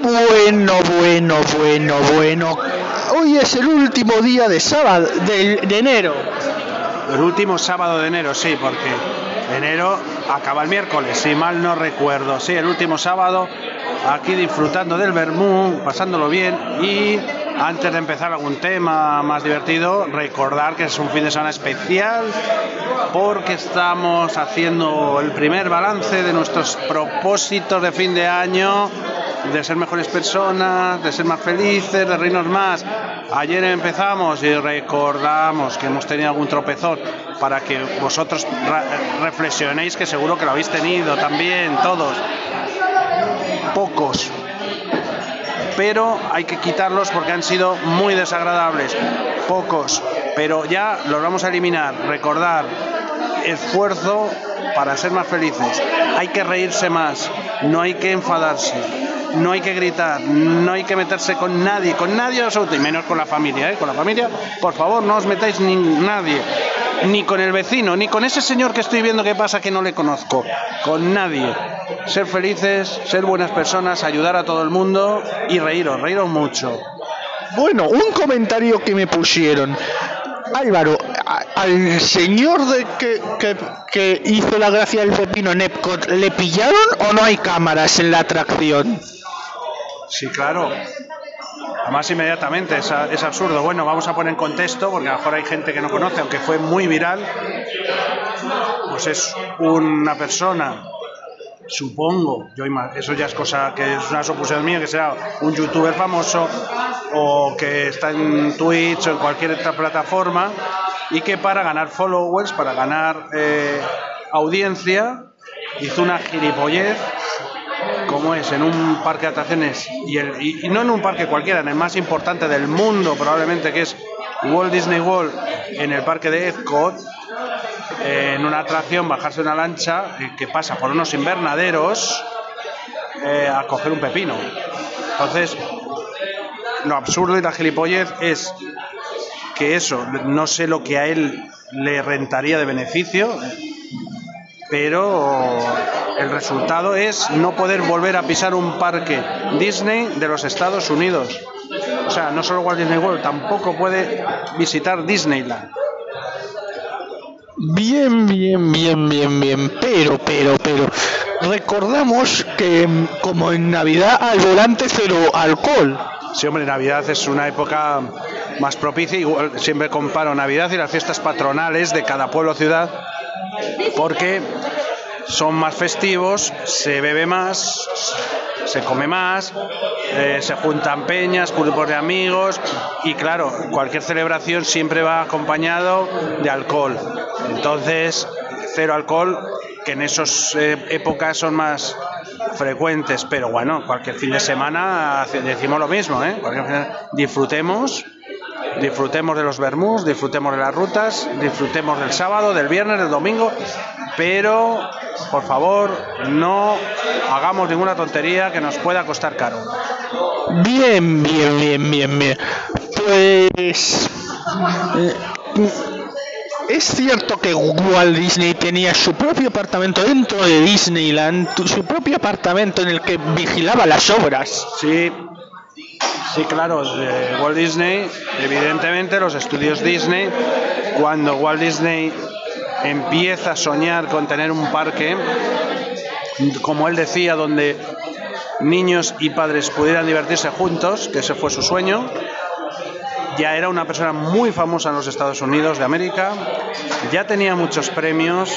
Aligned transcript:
bueno, 0.00 0.72
bueno, 0.98 1.34
bueno, 1.58 1.94
bueno. 2.14 2.58
Hoy 3.18 3.36
es 3.36 3.54
el 3.54 3.66
último 3.66 4.14
día 4.20 4.48
de 4.48 4.60
sábado, 4.60 5.06
de, 5.26 5.78
enero. 5.78 6.14
El 7.12 7.20
último 7.20 7.56
sábado 7.56 7.98
de 7.98 8.08
enero, 8.08 8.34
sí, 8.34 8.56
porque 8.60 9.56
enero 9.56 9.98
acaba 10.32 10.62
el 10.64 10.68
miércoles, 10.68 11.16
si 11.18 11.34
mal 11.34 11.62
no 11.62 11.74
recuerdo. 11.74 12.40
Sí, 12.40 12.54
el 12.54 12.66
último 12.66 12.98
sábado, 12.98 13.48
aquí 14.08 14.34
disfrutando 14.34 14.98
del 14.98 15.12
vermú, 15.12 15.80
pasándolo 15.84 16.28
bien 16.28 16.58
y 16.82 17.18
antes 17.58 17.90
de 17.90 17.98
empezar 17.98 18.32
algún 18.32 18.56
tema 18.56 19.22
más 19.22 19.42
divertido, 19.42 20.04
recordar 20.06 20.76
que 20.76 20.84
es 20.84 20.98
un 20.98 21.08
fin 21.08 21.24
de 21.24 21.30
semana 21.30 21.50
especial 21.50 22.26
porque 23.12 23.54
estamos 23.54 24.36
haciendo 24.36 25.20
el 25.20 25.32
primer 25.32 25.70
balance 25.70 26.22
de 26.22 26.32
nuestros 26.32 26.76
propósitos 26.88 27.80
de 27.80 27.92
fin 27.92 28.14
de 28.14 28.26
año, 28.26 28.90
de 29.52 29.64
ser 29.64 29.76
mejores 29.76 30.08
personas, 30.08 31.02
de 31.02 31.12
ser 31.12 31.24
más 31.24 31.40
felices, 31.40 32.08
de 32.08 32.16
reírnos 32.16 32.46
más. 32.46 32.84
Ayer 33.32 33.62
empezamos 33.64 34.42
y 34.42 34.54
recordamos 34.54 35.78
que 35.78 35.86
hemos 35.86 36.06
tenido 36.06 36.30
algún 36.30 36.48
tropezón 36.48 36.98
para 37.40 37.60
que 37.60 37.82
vosotros 38.00 38.46
reflexionéis 39.22 39.96
que 39.96 40.06
seguro 40.06 40.38
que 40.38 40.44
lo 40.44 40.52
habéis 40.52 40.68
tenido 40.68 41.16
también 41.16 41.76
todos. 41.82 42.16
Pocos, 43.74 44.30
pero 45.76 46.18
hay 46.32 46.44
que 46.44 46.58
quitarlos 46.58 47.10
porque 47.10 47.32
han 47.32 47.42
sido 47.42 47.76
muy 47.76 48.14
desagradables. 48.14 48.96
Pocos, 49.48 50.02
pero 50.34 50.64
ya 50.64 50.98
los 51.08 51.22
vamos 51.22 51.44
a 51.44 51.48
eliminar. 51.48 51.94
Recordar, 52.06 52.64
esfuerzo 53.44 54.30
para 54.74 54.96
ser 54.96 55.10
más 55.10 55.26
felices. 55.26 55.82
Hay 56.16 56.28
que 56.28 56.44
reírse 56.44 56.90
más, 56.90 57.30
no 57.62 57.80
hay 57.80 57.94
que 57.94 58.12
enfadarse, 58.12 58.74
no 59.36 59.52
hay 59.52 59.60
que 59.60 59.74
gritar, 59.74 60.20
no 60.20 60.72
hay 60.72 60.84
que 60.84 60.96
meterse 60.96 61.34
con 61.34 61.64
nadie, 61.64 61.94
con 61.94 62.16
nadie 62.16 62.42
absoluto, 62.42 62.74
y 62.74 62.78
menos 62.78 63.04
con 63.04 63.18
la 63.18 63.26
familia, 63.26 63.70
¿eh? 63.70 63.76
Con 63.76 63.88
la 63.88 63.94
familia, 63.94 64.28
por 64.60 64.74
favor, 64.74 65.02
no 65.02 65.16
os 65.16 65.26
metáis 65.26 65.60
ni 65.60 65.76
nadie, 65.76 66.40
ni 67.04 67.24
con 67.24 67.40
el 67.40 67.52
vecino, 67.52 67.96
ni 67.96 68.08
con 68.08 68.24
ese 68.24 68.40
señor 68.40 68.72
que 68.72 68.80
estoy 68.80 69.02
viendo 69.02 69.22
que 69.22 69.34
pasa 69.34 69.60
que 69.60 69.70
no 69.70 69.82
le 69.82 69.94
conozco, 69.94 70.44
con 70.84 71.12
nadie. 71.12 71.54
Ser 72.06 72.26
felices, 72.26 73.00
ser 73.04 73.24
buenas 73.24 73.50
personas, 73.50 74.04
ayudar 74.04 74.36
a 74.36 74.44
todo 74.44 74.62
el 74.62 74.70
mundo 74.70 75.22
y 75.48 75.58
reíros, 75.58 76.00
reíros 76.00 76.28
mucho. 76.28 76.80
Bueno, 77.56 77.88
un 77.88 78.12
comentario 78.12 78.82
que 78.82 78.94
me 78.94 79.06
pusieron. 79.06 79.76
Álvaro, 80.54 80.96
al 81.56 82.00
señor 82.00 82.64
de 82.66 82.86
que, 82.98 83.20
que, 83.38 83.56
que 83.92 84.22
hizo 84.24 84.58
la 84.58 84.70
gracia 84.70 85.00
del 85.00 85.10
pepino 85.10 85.52
en 85.52 85.60
Epcot, 85.60 86.06
¿le 86.06 86.30
pillaron 86.30 86.76
o 87.08 87.12
no 87.12 87.22
hay 87.22 87.36
cámaras 87.36 87.98
en 87.98 88.10
la 88.10 88.20
atracción? 88.20 89.00
Sí, 90.08 90.28
claro. 90.28 90.70
Además, 91.82 92.10
inmediatamente, 92.10 92.78
es, 92.78 92.90
absurdo. 93.22 93.62
Bueno, 93.62 93.84
vamos 93.84 94.08
a 94.08 94.14
poner 94.14 94.32
en 94.32 94.36
contexto, 94.36 94.90
porque 94.90 95.08
a 95.08 95.12
lo 95.12 95.18
mejor 95.18 95.34
hay 95.34 95.44
gente 95.44 95.72
que 95.72 95.80
no 95.80 95.88
conoce, 95.88 96.20
aunque 96.20 96.38
fue 96.38 96.58
muy 96.58 96.86
viral. 96.86 97.24
Pues 98.90 99.06
es 99.06 99.34
una 99.58 100.16
persona, 100.16 100.84
supongo, 101.66 102.48
yo 102.56 102.64
eso 102.94 103.12
ya 103.12 103.26
es 103.26 103.34
cosa 103.34 103.72
que 103.74 103.94
es 103.94 104.10
una 104.10 104.22
suposición 104.22 104.64
mía, 104.64 104.80
que 104.80 104.86
será 104.86 105.14
un 105.42 105.54
youtuber 105.54 105.94
famoso 105.94 106.48
o 107.12 107.56
que 107.56 107.88
está 107.88 108.10
en 108.10 108.56
Twitch 108.56 109.06
o 109.06 109.10
en 109.12 109.18
cualquier 109.18 109.52
otra 109.52 109.72
plataforma 109.72 110.50
y 111.10 111.20
que 111.20 111.38
para 111.38 111.62
ganar 111.62 111.88
followers, 111.88 112.52
para 112.52 112.72
ganar 112.74 113.28
eh, 113.36 113.80
audiencia, 114.32 115.24
hizo 115.80 116.02
una 116.02 116.18
gilipollez 116.18 116.96
como 118.08 118.34
es 118.34 118.50
en 118.52 118.62
un 118.62 119.02
parque 119.02 119.22
de 119.22 119.28
atracciones 119.28 119.88
y, 120.06 120.18
el, 120.18 120.40
y, 120.40 120.68
no 120.68 120.82
en 120.82 120.90
un 120.90 121.02
parque 121.02 121.26
cualquiera, 121.26 121.60
en 121.60 121.68
el 121.68 121.74
más 121.74 121.96
importante 121.96 122.48
del 122.48 122.68
mundo 122.68 123.14
probablemente 123.14 123.72
que 123.72 123.82
es 123.82 123.96
Walt 124.44 124.72
Disney 124.72 125.00
World 125.00 125.32
en 125.70 125.92
el 125.92 126.02
parque 126.02 126.30
de 126.30 126.48
Epcot 126.48 126.94
eh, 128.02 128.34
en 128.36 128.44
una 128.44 128.60
atracción 128.60 129.08
bajarse 129.08 129.40
una 129.40 129.54
lancha 129.54 130.16
eh, 130.20 130.32
que 130.36 130.48
pasa 130.48 130.76
por 130.76 130.90
unos 130.90 131.12
invernaderos 131.14 132.22
eh, 133.24 133.48
a 133.48 133.66
coger 133.66 133.92
un 133.92 134.00
pepino. 134.00 134.34
Entonces 135.12 135.56
lo 136.84 136.94
absurdo 136.94 137.38
y 137.38 137.42
la 137.42 137.52
gilipollez 137.52 138.08
es 138.20 138.52
que 139.56 139.74
eso 139.74 140.04
no 140.06 140.46
sé 140.46 140.66
lo 140.66 140.84
que 140.84 140.98
a 140.98 141.06
él 141.06 141.50
le 141.72 142.02
rentaría 142.02 142.58
de 142.58 142.64
beneficio 142.64 143.28
pero 144.70 145.58
el 146.18 146.30
resultado 146.30 146.96
es 146.96 147.30
no 147.30 147.54
poder 147.54 147.82
volver 147.82 148.16
a 148.16 148.22
pisar 148.22 148.54
un 148.54 148.78
parque 148.78 149.22
Disney 149.58 150.06
de 150.18 150.28
los 150.28 150.44
Estados 150.44 150.90
Unidos. 150.90 151.40
O 152.06 152.10
sea, 152.10 152.30
no 152.30 152.42
solo 152.42 152.60
Walt 152.60 152.78
Disney 152.78 152.98
World, 152.98 153.22
tampoco 153.22 153.76
puede 153.76 154.24
visitar 154.58 155.04
Disneyland. 155.04 155.70
Bien, 157.58 158.26
bien, 158.26 158.70
bien, 158.70 159.08
bien, 159.08 159.40
bien, 159.40 159.72
pero, 159.80 160.18
pero, 160.18 160.58
pero, 160.62 160.86
recordamos 161.40 162.46
que 162.58 162.86
como 163.22 163.50
en 163.50 163.70
Navidad 163.70 164.18
al 164.20 164.40
volante 164.40 164.86
cero 164.88 165.16
alcohol. 165.32 165.98
Sí, 166.34 166.46
hombre, 166.46 166.66
Navidad 166.66 167.08
es 167.08 167.26
una 167.26 167.48
época 167.48 168.02
más 168.60 168.76
propicia, 168.76 169.18
igual 169.18 169.52
siempre 169.56 169.88
comparo 169.88 170.34
Navidad 170.34 170.70
y 170.70 170.76
las 170.76 170.90
fiestas 170.90 171.18
patronales 171.18 171.94
de 171.94 172.04
cada 172.04 172.30
pueblo 172.30 172.52
o 172.52 172.54
ciudad, 172.54 172.90
porque 173.96 174.40
son 175.26 175.54
más 175.54 175.74
festivos, 175.74 176.52
se 176.64 177.00
bebe 177.00 177.26
más, 177.26 177.88
se 178.66 178.80
come 178.80 179.06
más, 179.06 179.52
eh, 180.12 180.38
se 180.40 180.54
juntan 180.54 181.06
peñas, 181.06 181.52
grupos 181.54 181.88
de 181.88 181.94
amigos 181.94 182.60
y 183.04 183.14
claro, 183.14 183.52
cualquier 183.70 184.02
celebración 184.02 184.64
siempre 184.64 185.02
va 185.02 185.22
acompañado 185.22 186.08
de 186.42 186.50
alcohol. 186.50 186.96
Entonces, 187.50 188.28
cero 188.74 188.94
alcohol, 188.94 189.38
que 189.84 189.92
en 189.92 190.02
esas 190.02 190.54
eh, 190.54 190.76
épocas 190.90 191.36
son 191.36 191.54
más 191.54 191.96
frecuentes, 192.54 193.24
pero 193.24 193.50
bueno, 193.50 193.84
cualquier 193.86 194.16
fin 194.16 194.30
de 194.30 194.40
semana 194.40 195.26
decimos 195.44 195.78
lo 195.78 195.88
mismo, 195.88 196.22
¿eh? 196.24 196.36
disfrutemos 197.12 198.04
disfrutemos 198.80 199.36
de 199.36 199.42
los 199.42 199.58
vermús, 199.58 200.04
disfrutemos 200.04 200.52
de 200.52 200.58
las 200.58 200.74
rutas, 200.74 201.28
disfrutemos 201.40 201.98
del 201.98 202.12
sábado, 202.12 202.54
del 202.54 202.68
viernes, 202.68 202.98
del 202.98 203.10
domingo, 203.10 203.50
pero 204.16 204.80
por 205.30 205.44
favor 205.44 205.90
no 206.28 206.76
hagamos 207.32 207.68
ninguna 207.68 207.94
tontería 207.94 208.52
que 208.52 208.60
nos 208.60 208.76
pueda 208.78 209.04
costar 209.04 209.36
caro. 209.36 209.58
Bien, 210.62 211.22
bien, 211.22 211.60
bien, 211.60 211.90
bien, 211.90 212.18
bien. 212.18 212.38
Pues 212.94 214.08
eh, 214.96 215.14
es 216.68 216.84
cierto 216.84 217.38
que 217.38 217.54
Walt 217.54 218.16
Disney 218.16 218.54
tenía 218.54 218.92
su 218.94 219.14
propio 219.14 219.48
apartamento 219.48 220.02
dentro 220.02 220.44
de 220.44 220.60
Disneyland, 220.60 221.48
su 221.66 221.84
propio 221.84 222.16
apartamento 222.16 222.82
en 222.82 222.88
el 222.88 223.00
que 223.00 223.18
vigilaba 223.36 223.86
las 223.86 224.10
obras. 224.10 224.66
Sí, 224.80 225.12
Sí, 226.34 226.44
claro, 226.44 226.82
Walt 227.42 227.56
Disney, 227.56 228.08
evidentemente 228.42 229.18
los 229.18 229.34
estudios 229.34 229.82
Disney, 229.82 230.28
cuando 231.00 231.36
Walt 231.36 231.60
Disney 231.60 232.12
empieza 232.84 233.52
a 233.52 233.56
soñar 233.56 234.08
con 234.08 234.26
tener 234.26 234.52
un 234.52 234.70
parque, 234.70 235.16
como 236.62 236.88
él 236.88 236.96
decía, 236.96 237.34
donde 237.34 237.76
niños 238.60 239.14
y 239.18 239.30
padres 239.30 239.70
pudieran 239.70 240.06
divertirse 240.06 240.50
juntos, 240.50 241.08
que 241.12 241.20
ese 241.20 241.34
fue 241.34 241.50
su 241.50 241.62
sueño, 241.62 242.10
ya 243.38 243.56
era 243.56 243.68
una 243.68 243.86
persona 243.86 244.12
muy 244.12 244.52
famosa 244.52 244.90
en 244.90 244.96
los 244.96 245.06
Estados 245.06 245.40
Unidos 245.40 245.78
de 245.78 245.84
América, 245.84 246.32
ya 247.12 247.26
tenía 247.26 247.54
muchos 247.54 247.90
premios, 247.90 248.50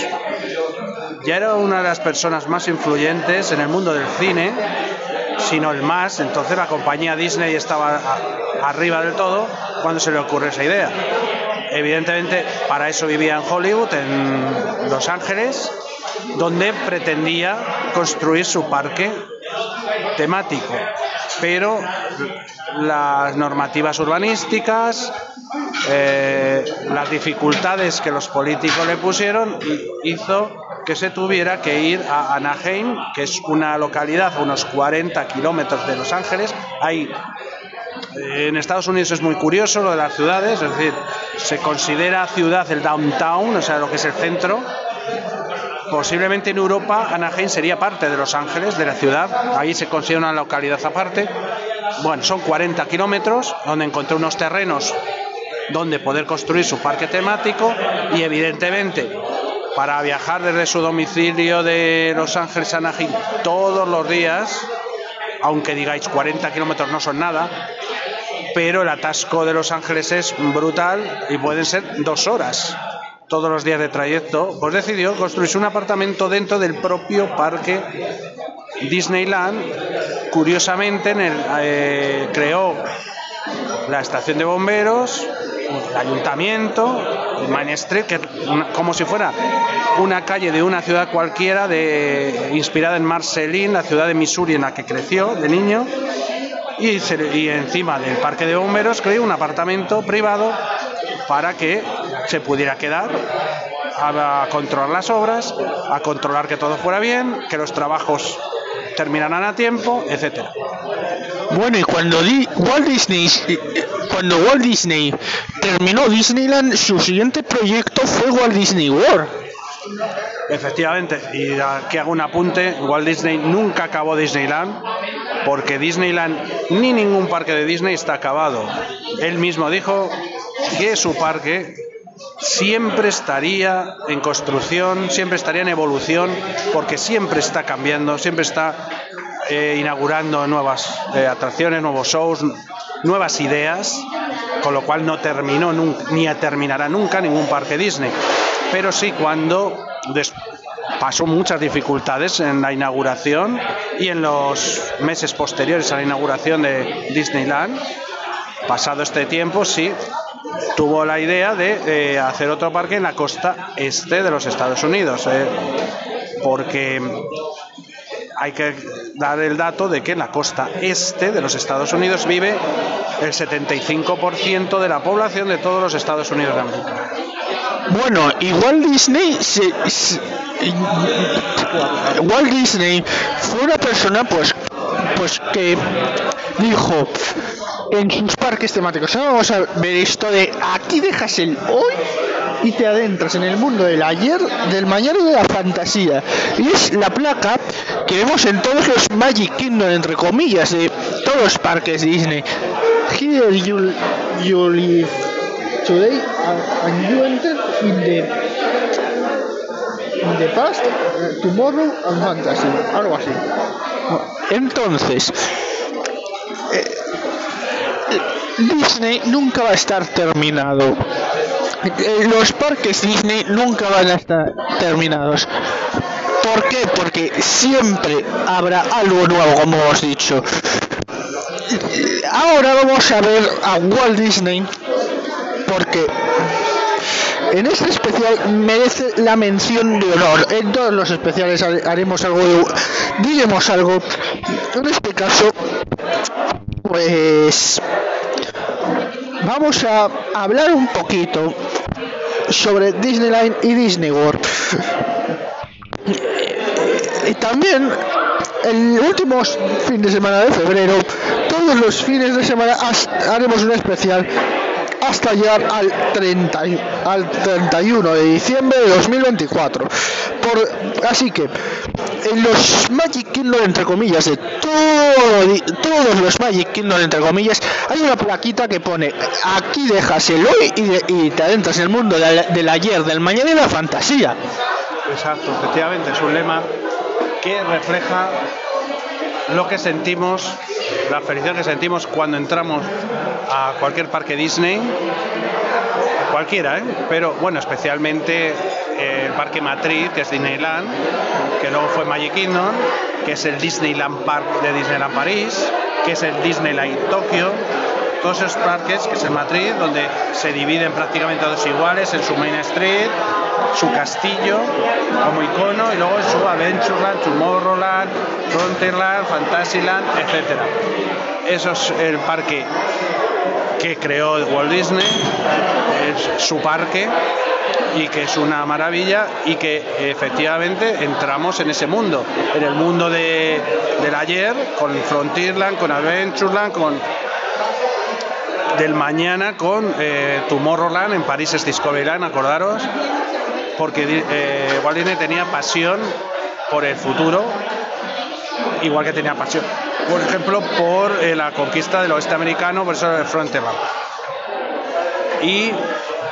ya 1.26 1.38
era 1.38 1.56
una 1.56 1.78
de 1.78 1.84
las 1.84 2.00
personas 2.00 2.48
más 2.48 2.68
influyentes 2.68 3.52
en 3.52 3.62
el 3.62 3.68
mundo 3.68 3.94
del 3.94 4.08
cine, 4.20 4.52
sino 5.40 5.72
el 5.72 5.82
más, 5.82 6.20
entonces 6.20 6.58
la 6.58 6.68
compañía 6.68 7.16
Disney 7.16 7.56
estaba 7.56 8.00
arriba 8.64 9.02
del 9.02 9.16
todo 9.16 9.48
cuando 9.82 10.00
se 10.00 10.12
le 10.12 10.20
ocurre 10.20 10.50
esa 10.50 10.64
idea. 10.64 10.92
Evidentemente, 11.72 12.46
para 12.68 12.90
eso 12.90 13.08
vivía 13.08 13.36
en 13.36 13.44
Hollywood, 13.48 13.94
en 13.94 14.90
Los 14.90 15.08
Ángeles, 15.08 15.72
donde 16.38 16.74
pretendía 16.74 17.58
construir 17.94 18.46
su 18.46 18.70
parque 18.70 19.12
temático. 20.18 20.74
Pero 21.42 21.80
las 22.78 23.36
normativas 23.36 24.00
urbanísticas, 24.00 25.14
eh, 25.90 26.66
las 26.90 27.10
dificultades 27.10 28.02
que 28.02 28.12
los 28.12 28.28
políticos 28.28 28.86
le 28.88 28.98
pusieron, 28.98 29.58
hizo 30.04 30.52
que 30.90 30.96
se 30.96 31.12
tuviera 31.12 31.62
que 31.62 31.84
ir 31.84 32.02
a 32.10 32.34
Anaheim, 32.34 32.98
que 33.14 33.22
es 33.22 33.40
una 33.42 33.78
localidad 33.78 34.36
a 34.36 34.40
unos 34.40 34.66
40 34.66 35.28
kilómetros 35.28 35.86
de 35.86 35.96
Los 35.96 36.12
Ángeles. 36.12 36.52
Hay 36.82 37.08
en 38.16 38.58
Estados 38.58 38.88
Unidos 38.88 39.12
es 39.12 39.22
muy 39.22 39.36
curioso 39.36 39.84
lo 39.84 39.92
de 39.92 39.98
las 39.98 40.16
ciudades, 40.16 40.60
es 40.60 40.68
decir, 40.72 40.92
se 41.38 41.58
considera 41.58 42.26
ciudad 42.26 42.72
el 42.72 42.82
downtown, 42.82 43.56
o 43.58 43.62
sea, 43.62 43.78
lo 43.78 43.88
que 43.88 43.98
es 43.98 44.06
el 44.06 44.14
centro, 44.14 44.60
posiblemente 45.92 46.50
en 46.50 46.58
Europa 46.58 47.10
Anaheim 47.12 47.50
sería 47.50 47.78
parte 47.78 48.10
de 48.10 48.18
Los 48.18 48.34
Ángeles, 48.34 48.76
de 48.76 48.88
la 48.88 48.94
ciudad. 48.94 49.60
Ahí 49.60 49.76
se 49.76 49.86
considera 49.90 50.18
una 50.18 50.34
localidad 50.34 50.84
aparte. 50.84 51.30
Bueno, 52.02 52.24
son 52.24 52.40
40 52.40 52.84
kilómetros 52.88 53.56
donde 53.64 53.86
encontró 53.86 54.18
unos 54.18 54.38
terrenos 54.38 54.92
donde 55.70 56.00
poder 56.00 56.26
construir 56.26 56.66
su 56.66 56.80
parque 56.80 57.06
temático 57.06 57.72
y 58.16 58.24
evidentemente 58.24 59.08
para 59.76 60.02
viajar 60.02 60.42
desde 60.42 60.66
su 60.66 60.82
domicilio 60.82 61.64
de 61.64 62.14
Los 62.16 62.36
Ángeles 62.36 62.74
a 62.74 62.78
Anaheim 62.78 63.12
todos 63.44 63.88
los 63.88 64.08
días, 64.10 64.66
aunque 65.42 65.76
digáis 65.76 66.08
40 66.10 66.52
kilómetros 66.54 66.90
no 66.92 67.00
son 67.00 67.20
nada, 67.20 67.50
pero 68.54 68.82
el 68.82 68.90
atasco 68.90 69.46
de 69.46 69.54
Los 69.54 69.72
Ángeles 69.72 70.12
es 70.12 70.36
brutal 70.54 71.28
y 71.30 71.38
pueden 71.38 71.66
ser 71.66 72.04
dos 72.04 72.28
horas 72.28 72.76
todos 73.30 73.50
los 73.50 73.64
días 73.64 73.80
de 73.80 73.90
trayecto, 73.90 74.58
pues 74.60 74.74
decidió 74.74 75.16
construirse 75.16 75.58
un 75.58 75.64
apartamento 75.64 76.28
dentro 76.30 76.58
del 76.58 76.76
propio 76.76 77.36
parque 77.36 77.80
Disneyland. 78.90 80.32
Curiosamente, 80.32 81.12
en 81.12 81.22
el, 81.22 81.34
eh, 81.60 82.30
creó 82.34 82.76
la 83.88 84.02
estación 84.02 84.40
de 84.40 84.46
bomberos, 84.46 85.26
el 85.70 85.98
ayuntamiento, 85.98 87.02
Main 87.50 87.70
Street, 87.70 88.06
que 88.06 88.20
como 88.74 88.94
si 88.94 89.06
fuera 89.06 89.32
una 90.00 90.26
calle 90.26 90.52
de 90.52 90.64
una 90.64 90.82
ciudad 90.82 91.12
cualquiera, 91.12 91.68
de, 91.68 92.52
inspirada 92.54 92.98
en 92.98 93.04
Marceline, 93.04 93.74
la 93.74 93.84
ciudad 93.84 94.08
de 94.08 94.14
Missouri 94.14 94.56
en 94.56 94.62
la 94.62 94.74
que 94.74 94.86
creció 94.86 95.36
de 95.36 95.50
niño, 95.50 95.86
y, 96.80 96.98
y 97.34 97.50
encima 97.50 98.00
del 98.00 98.18
parque 98.18 98.46
de 98.46 98.56
bomberos 98.56 99.02
creó 99.02 99.24
un 99.24 99.32
apartamento 99.32 100.02
privado 100.02 100.52
para 101.28 101.56
que 101.56 101.84
se 102.28 102.40
pudiera 102.40 102.78
quedar 102.78 103.10
a 104.02 104.48
controlar 104.50 104.90
las 104.90 105.10
obras, 105.10 105.54
a 105.90 106.00
controlar 106.00 106.48
que 106.48 106.58
todo 106.58 106.78
fuera 106.78 107.00
bien, 107.00 107.42
que 107.50 107.58
los 107.58 107.74
trabajos 107.74 108.40
terminaran 108.96 109.44
a 109.44 109.56
tiempo, 109.56 110.06
etcétera. 110.08 110.52
Bueno, 111.52 111.78
y 111.78 111.84
cuando 111.84 112.20
Walt 112.56 112.86
Disney 112.86 113.28
cuando 114.20 114.38
Walt 114.50 114.62
Disney 114.62 115.16
terminó 115.62 116.10
Disneyland, 116.10 116.76
su 116.76 117.00
siguiente 117.00 117.42
proyecto 117.42 118.02
fue 118.06 118.30
Walt 118.30 118.54
Disney 118.54 118.90
World. 118.90 119.30
Efectivamente, 120.50 121.22
y 121.34 121.58
aquí 121.58 121.98
hago 121.98 122.12
un 122.12 122.20
apunte, 122.20 122.76
Walt 122.82 123.08
Disney 123.08 123.38
nunca 123.38 123.86
acabó 123.86 124.18
Disneyland, 124.18 124.84
porque 125.46 125.80
Disneyland 125.80 126.38
ni 126.72 126.92
ningún 126.92 127.28
parque 127.28 127.54
de 127.54 127.64
Disney 127.64 127.94
está 127.94 128.16
acabado. 128.16 128.68
Él 129.22 129.38
mismo 129.38 129.70
dijo 129.70 130.10
que 130.78 130.98
su 130.98 131.16
parque 131.16 131.78
siempre 132.40 133.08
estaría 133.08 133.96
en 134.10 134.20
construcción, 134.20 135.10
siempre 135.10 135.38
estaría 135.38 135.62
en 135.62 135.70
evolución, 135.70 136.30
porque 136.74 136.98
siempre 136.98 137.40
está 137.40 137.64
cambiando, 137.64 138.18
siempre 138.18 138.42
está 138.42 138.90
eh, 139.50 139.78
inaugurando 139.80 140.46
nuevas 140.46 140.94
eh, 141.16 141.26
atracciones, 141.26 141.82
nuevos 141.82 142.08
shows, 142.08 142.46
nuevas 143.04 143.42
ideas, 143.42 144.00
con 144.62 144.76
lo 144.76 144.82
cual 144.82 145.06
no 145.06 145.20
terminó 145.20 145.74
ni 146.12 146.28
terminará 146.36 146.88
nunca 146.88 147.20
ningún 147.20 147.48
parque 147.48 147.78
Disney. 147.78 148.12
Pero 148.72 148.92
sí 148.92 149.12
cuando 149.12 149.86
pasó 151.00 151.26
muchas 151.26 151.60
dificultades 151.60 152.40
en 152.42 152.62
la 152.62 152.72
inauguración 152.72 153.60
y 154.00 154.10
en 154.10 154.22
los 154.22 154.84
meses 155.00 155.34
posteriores 155.34 155.92
a 155.92 155.96
la 155.96 156.04
inauguración 156.04 156.62
de 156.62 157.10
Disneyland, 157.14 157.80
pasado 158.68 159.02
este 159.02 159.26
tiempo, 159.26 159.66
sí 159.66 159.92
tuvo 160.76 161.06
la 161.06 161.20
idea 161.20 161.56
de 161.56 162.14
eh, 162.14 162.20
hacer 162.20 162.52
otro 162.52 162.72
parque 162.72 162.98
en 162.98 163.04
la 163.04 163.14
costa 163.14 163.74
este 163.78 164.22
de 164.22 164.30
los 164.30 164.46
Estados 164.46 164.84
Unidos, 164.84 165.28
porque 166.44 167.02
hay 168.40 168.54
que 168.54 168.74
dar 169.16 169.38
el 169.40 169.58
dato 169.58 169.90
de 169.90 170.02
que 170.02 170.14
en 170.14 170.20
la 170.20 170.32
costa 170.32 170.70
este 170.82 171.32
de 171.32 171.42
los 171.42 171.56
Estados 171.56 171.92
Unidos 171.92 172.26
vive 172.26 172.56
el 173.22 173.34
75% 173.34 174.80
de 174.80 174.90
la 174.90 175.04
población 175.04 175.50
de 175.50 175.58
todos 175.58 175.82
los 175.84 175.94
Estados 175.94 176.32
Unidos 176.32 176.56
de 176.56 176.62
América. 176.62 177.12
Bueno, 177.90 178.32
igual 178.40 178.82
Disney 178.82 179.38
Walt 182.22 182.50
Disney 182.50 183.04
fue 183.42 183.62
una 183.62 183.78
persona 183.78 184.24
pues 184.24 184.56
pues 185.18 185.42
que 185.52 185.78
dijo 186.60 187.08
en 187.92 188.10
sus 188.10 188.38
parques 188.38 188.72
temáticos. 188.72 189.16
vamos 189.16 189.52
a 189.52 189.60
ver 189.60 189.96
esto 189.96 190.32
de 190.32 190.50
aquí 190.62 191.02
dejas 191.02 191.40
el 191.40 191.58
hoy 191.70 191.94
y 192.64 192.72
te 192.72 192.86
adentras 192.88 193.36
en 193.36 193.44
el 193.44 193.58
mundo 193.58 193.84
del 193.84 194.02
ayer, 194.04 194.40
del 194.72 194.86
mañana 194.86 195.20
y 195.20 195.26
de 195.26 195.34
la 195.34 195.46
fantasía. 195.46 196.24
Y 196.58 196.68
es 196.70 196.94
la 196.94 197.10
placa 197.10 197.58
que 198.08 198.18
vemos 198.18 198.46
en 198.46 198.62
todos 198.62 198.88
los 198.88 199.10
Magic 199.12 199.56
Kingdom, 199.56 199.90
entre 199.90 200.16
comillas, 200.16 200.72
de 200.72 200.90
todos 201.24 201.42
los 201.42 201.58
parques 201.60 202.02
Disney. 202.02 202.44
Here 203.20 203.52
you, 203.52 203.94
you 204.44 204.70
live 204.70 205.10
today 205.86 206.22
and 206.84 207.10
you 207.10 207.24
enter 207.24 207.56
in 207.82 208.00
the, 208.02 208.18
in 210.22 210.40
the 210.40 210.50
past, 210.54 210.84
tomorrow 211.42 211.92
and 212.06 212.22
fantasy. 212.22 212.68
Algo 212.94 213.16
así. 213.16 213.32
Entonces, 214.52 215.32
eh, 216.74 216.96
Disney 218.58 219.22
nunca 219.26 219.64
va 219.64 219.70
a 219.70 219.74
estar 219.74 220.06
terminado. 220.06 220.98
Los 222.30 222.52
parques 222.54 223.02
Disney 223.02 223.46
nunca 223.48 223.90
van 223.90 224.08
a 224.08 224.16
estar 224.16 224.54
terminados. 224.80 225.48
¿Por 226.44 226.68
qué? 226.68 226.88
Porque 226.96 227.32
siempre 227.42 228.26
habrá 228.48 228.82
algo 228.82 229.28
nuevo, 229.28 229.62
como 229.62 229.78
hemos 229.78 230.02
dicho. 230.02 230.44
Ahora 232.32 232.74
vamos 232.74 233.12
a 233.12 233.22
ver 233.22 233.50
a 233.64 233.76
Walt 233.78 234.20
Disney 234.20 234.66
porque 235.68 236.08
en 237.54 237.66
este 237.66 237.90
especial 237.90 238.50
merece 238.52 239.14
la 239.18 239.36
mención 239.36 240.00
de 240.00 240.12
honor. 240.14 240.48
En 240.52 240.72
todos 240.72 240.94
los 240.94 241.10
especiales 241.12 241.62
haremos 241.64 242.24
algo, 242.26 242.42
diremos 243.20 243.70
algo. 243.70 244.00
En 244.76 244.86
este 244.86 245.14
caso, 245.14 245.52
pues 246.84 247.82
vamos 249.50 249.84
a 249.84 250.08
hablar 250.36 250.76
un 250.76 250.86
poquito 250.90 251.52
sobre 252.52 252.92
Disneyland 252.92 253.56
y 253.64 253.74
Disney 253.74 254.12
World. 254.12 254.46
Y 257.28 257.34
también 257.34 257.90
el 258.64 259.00
último 259.00 259.44
fin 259.88 260.04
de 260.04 260.12
semana 260.12 260.42
de 260.42 260.52
febrero, 260.52 260.94
todos 261.50 261.76
los 261.78 262.04
fines 262.04 262.36
de 262.36 262.44
semana 262.44 262.78
haremos 263.32 263.64
un 263.64 263.72
especial 263.72 264.28
hasta 265.02 265.34
llegar 265.34 265.66
al, 265.72 265.92
30, 266.14 266.62
al 267.06 267.30
31 267.30 268.14
de 268.14 268.24
diciembre 268.24 268.80
de 268.80 268.90
2024. 268.90 269.88
Por, 269.88 271.08
así 271.08 271.32
que 271.32 271.50
en 272.32 272.44
los 272.44 272.90
Magic 272.92 273.32
Kingdom, 273.32 273.62
entre 273.64 273.84
comillas, 273.86 274.26
de 274.26 274.38
todo, 274.38 275.74
todos 275.82 276.22
los 276.22 276.40
Magic 276.40 276.72
Kingdom, 276.72 277.00
entre 277.00 277.20
comillas, 277.20 277.62
hay 277.90 278.02
una 278.02 278.16
plaquita 278.16 278.68
que 278.68 278.80
pone 278.80 279.14
aquí 279.44 279.88
dejas 279.88 280.30
el 280.30 280.46
hoy 280.46 280.74
y, 281.08 281.30
te 281.32 281.44
adentras 281.44 281.78
en 281.78 281.84
el 281.84 281.90
mundo 281.90 282.18
del, 282.18 282.70
ayer, 282.70 283.04
del 283.04 283.20
mañana 283.20 283.52
y 283.52 283.56
la 283.56 283.70
fantasía. 283.70 284.36
Exacto, 285.12 285.52
efectivamente, 285.60 286.12
es 286.12 286.22
un 286.22 286.34
lema 286.34 286.62
que 287.42 287.64
refleja 287.64 288.30
lo 289.56 289.68
que 289.68 289.78
sentimos, 289.78 290.54
la 291.10 291.22
felicidad 291.22 291.56
que 291.56 291.64
sentimos 291.64 292.08
cuando 292.08 292.38
entramos 292.38 292.84
a 293.52 293.74
cualquier 293.80 294.10
parque 294.10 294.36
Disney, 294.36 294.80
cualquiera, 296.32 296.78
¿eh? 296.78 296.84
pero 297.10 297.34
bueno, 297.42 297.60
especialmente 297.60 298.54
eh, 298.98 299.26
el 299.28 299.34
parque 299.34 299.62
matriz, 299.62 300.10
que 300.12 300.22
es 300.22 300.32
Disneyland, 300.32 300.88
que 301.62 301.72
luego 301.72 301.88
fue 301.90 302.06
Magic 302.06 302.34
Kingdom, 302.34 302.72
que 303.26 303.34
es 303.34 303.46
el 303.46 303.60
Disneyland 303.60 304.24
Park 304.24 304.62
de 304.62 304.74
Disneyland 304.74 305.14
París, 305.14 305.70
que 306.06 306.14
es 306.14 306.24
el 306.24 306.42
Disneyland 306.44 307.10
Tokio, 307.10 307.52
todos 308.22 308.38
esos 308.42 308.58
parques, 308.58 309.08
que 309.08 309.16
es 309.16 309.24
el 309.24 309.32
matriz, 309.32 309.78
donde 309.80 310.06
se 310.34 310.52
dividen 310.54 310.92
prácticamente 310.92 311.44
todos 311.44 311.66
iguales 311.66 312.14
en 312.14 312.24
su 312.24 312.36
Main 312.36 312.56
Street, 312.56 313.10
su 313.76 313.92
castillo 313.92 314.60
como 315.26 315.42
icono 315.42 315.94
y 315.94 315.98
luego 315.98 316.16
su 316.32 316.48
Adventureland, 316.48 317.22
Tomorrowland, 317.22 318.10
Frontierland, 318.50 319.28
Fantasyland, 319.28 320.06
etc. 320.20 320.60
Eso 321.48 321.72
es 321.72 321.94
el 322.00 322.18
parque 322.20 322.66
que 323.80 323.96
creó 323.98 324.46
Walt 324.48 324.72
Disney, 324.72 325.08
es 326.10 326.44
su 326.44 326.60
parque 326.62 327.08
y 327.96 328.08
que 328.08 328.24
es 328.24 328.38
una 328.38 328.66
maravilla 328.66 329.26
y 329.46 329.56
que 329.56 329.84
efectivamente 330.00 331.04
entramos 331.04 331.60
en 331.60 331.70
ese 331.70 331.88
mundo, 331.88 332.24
en 332.56 332.64
el 332.64 332.74
mundo 332.74 333.10
de, 333.10 333.62
del 334.02 334.16
ayer, 334.16 334.56
con 334.78 334.94
Frontierland, 334.94 335.78
con 335.78 335.92
Adventureland, 335.92 336.74
con 336.74 337.00
del 338.78 338.94
mañana 338.94 339.58
con 339.58 339.94
eh, 340.00 340.42
Tomorrowland 340.48 341.14
en 341.14 341.24
París 341.24 341.54
es 341.54 341.66
Discoveryland, 341.66 342.24
acordaros, 342.24 342.82
porque 343.80 344.26
eh, 344.30 344.82
Walt 344.84 344.98
Disney 344.98 345.16
tenía 345.16 345.46
pasión 345.46 346.02
por 346.70 346.84
el 346.84 346.98
futuro, 346.98 347.46
igual 348.82 349.06
que 349.06 349.14
tenía 349.14 349.36
pasión, 349.36 349.64
por 350.10 350.20
ejemplo, 350.20 350.62
por 350.78 351.24
eh, 351.24 351.34
la 351.34 351.54
conquista 351.54 352.02
del 352.02 352.12
oeste 352.12 352.36
americano, 352.36 352.84
por 352.84 352.96
eso 352.96 353.18
el 353.18 353.24
Frontierland. 353.24 353.78
Y 355.44 355.72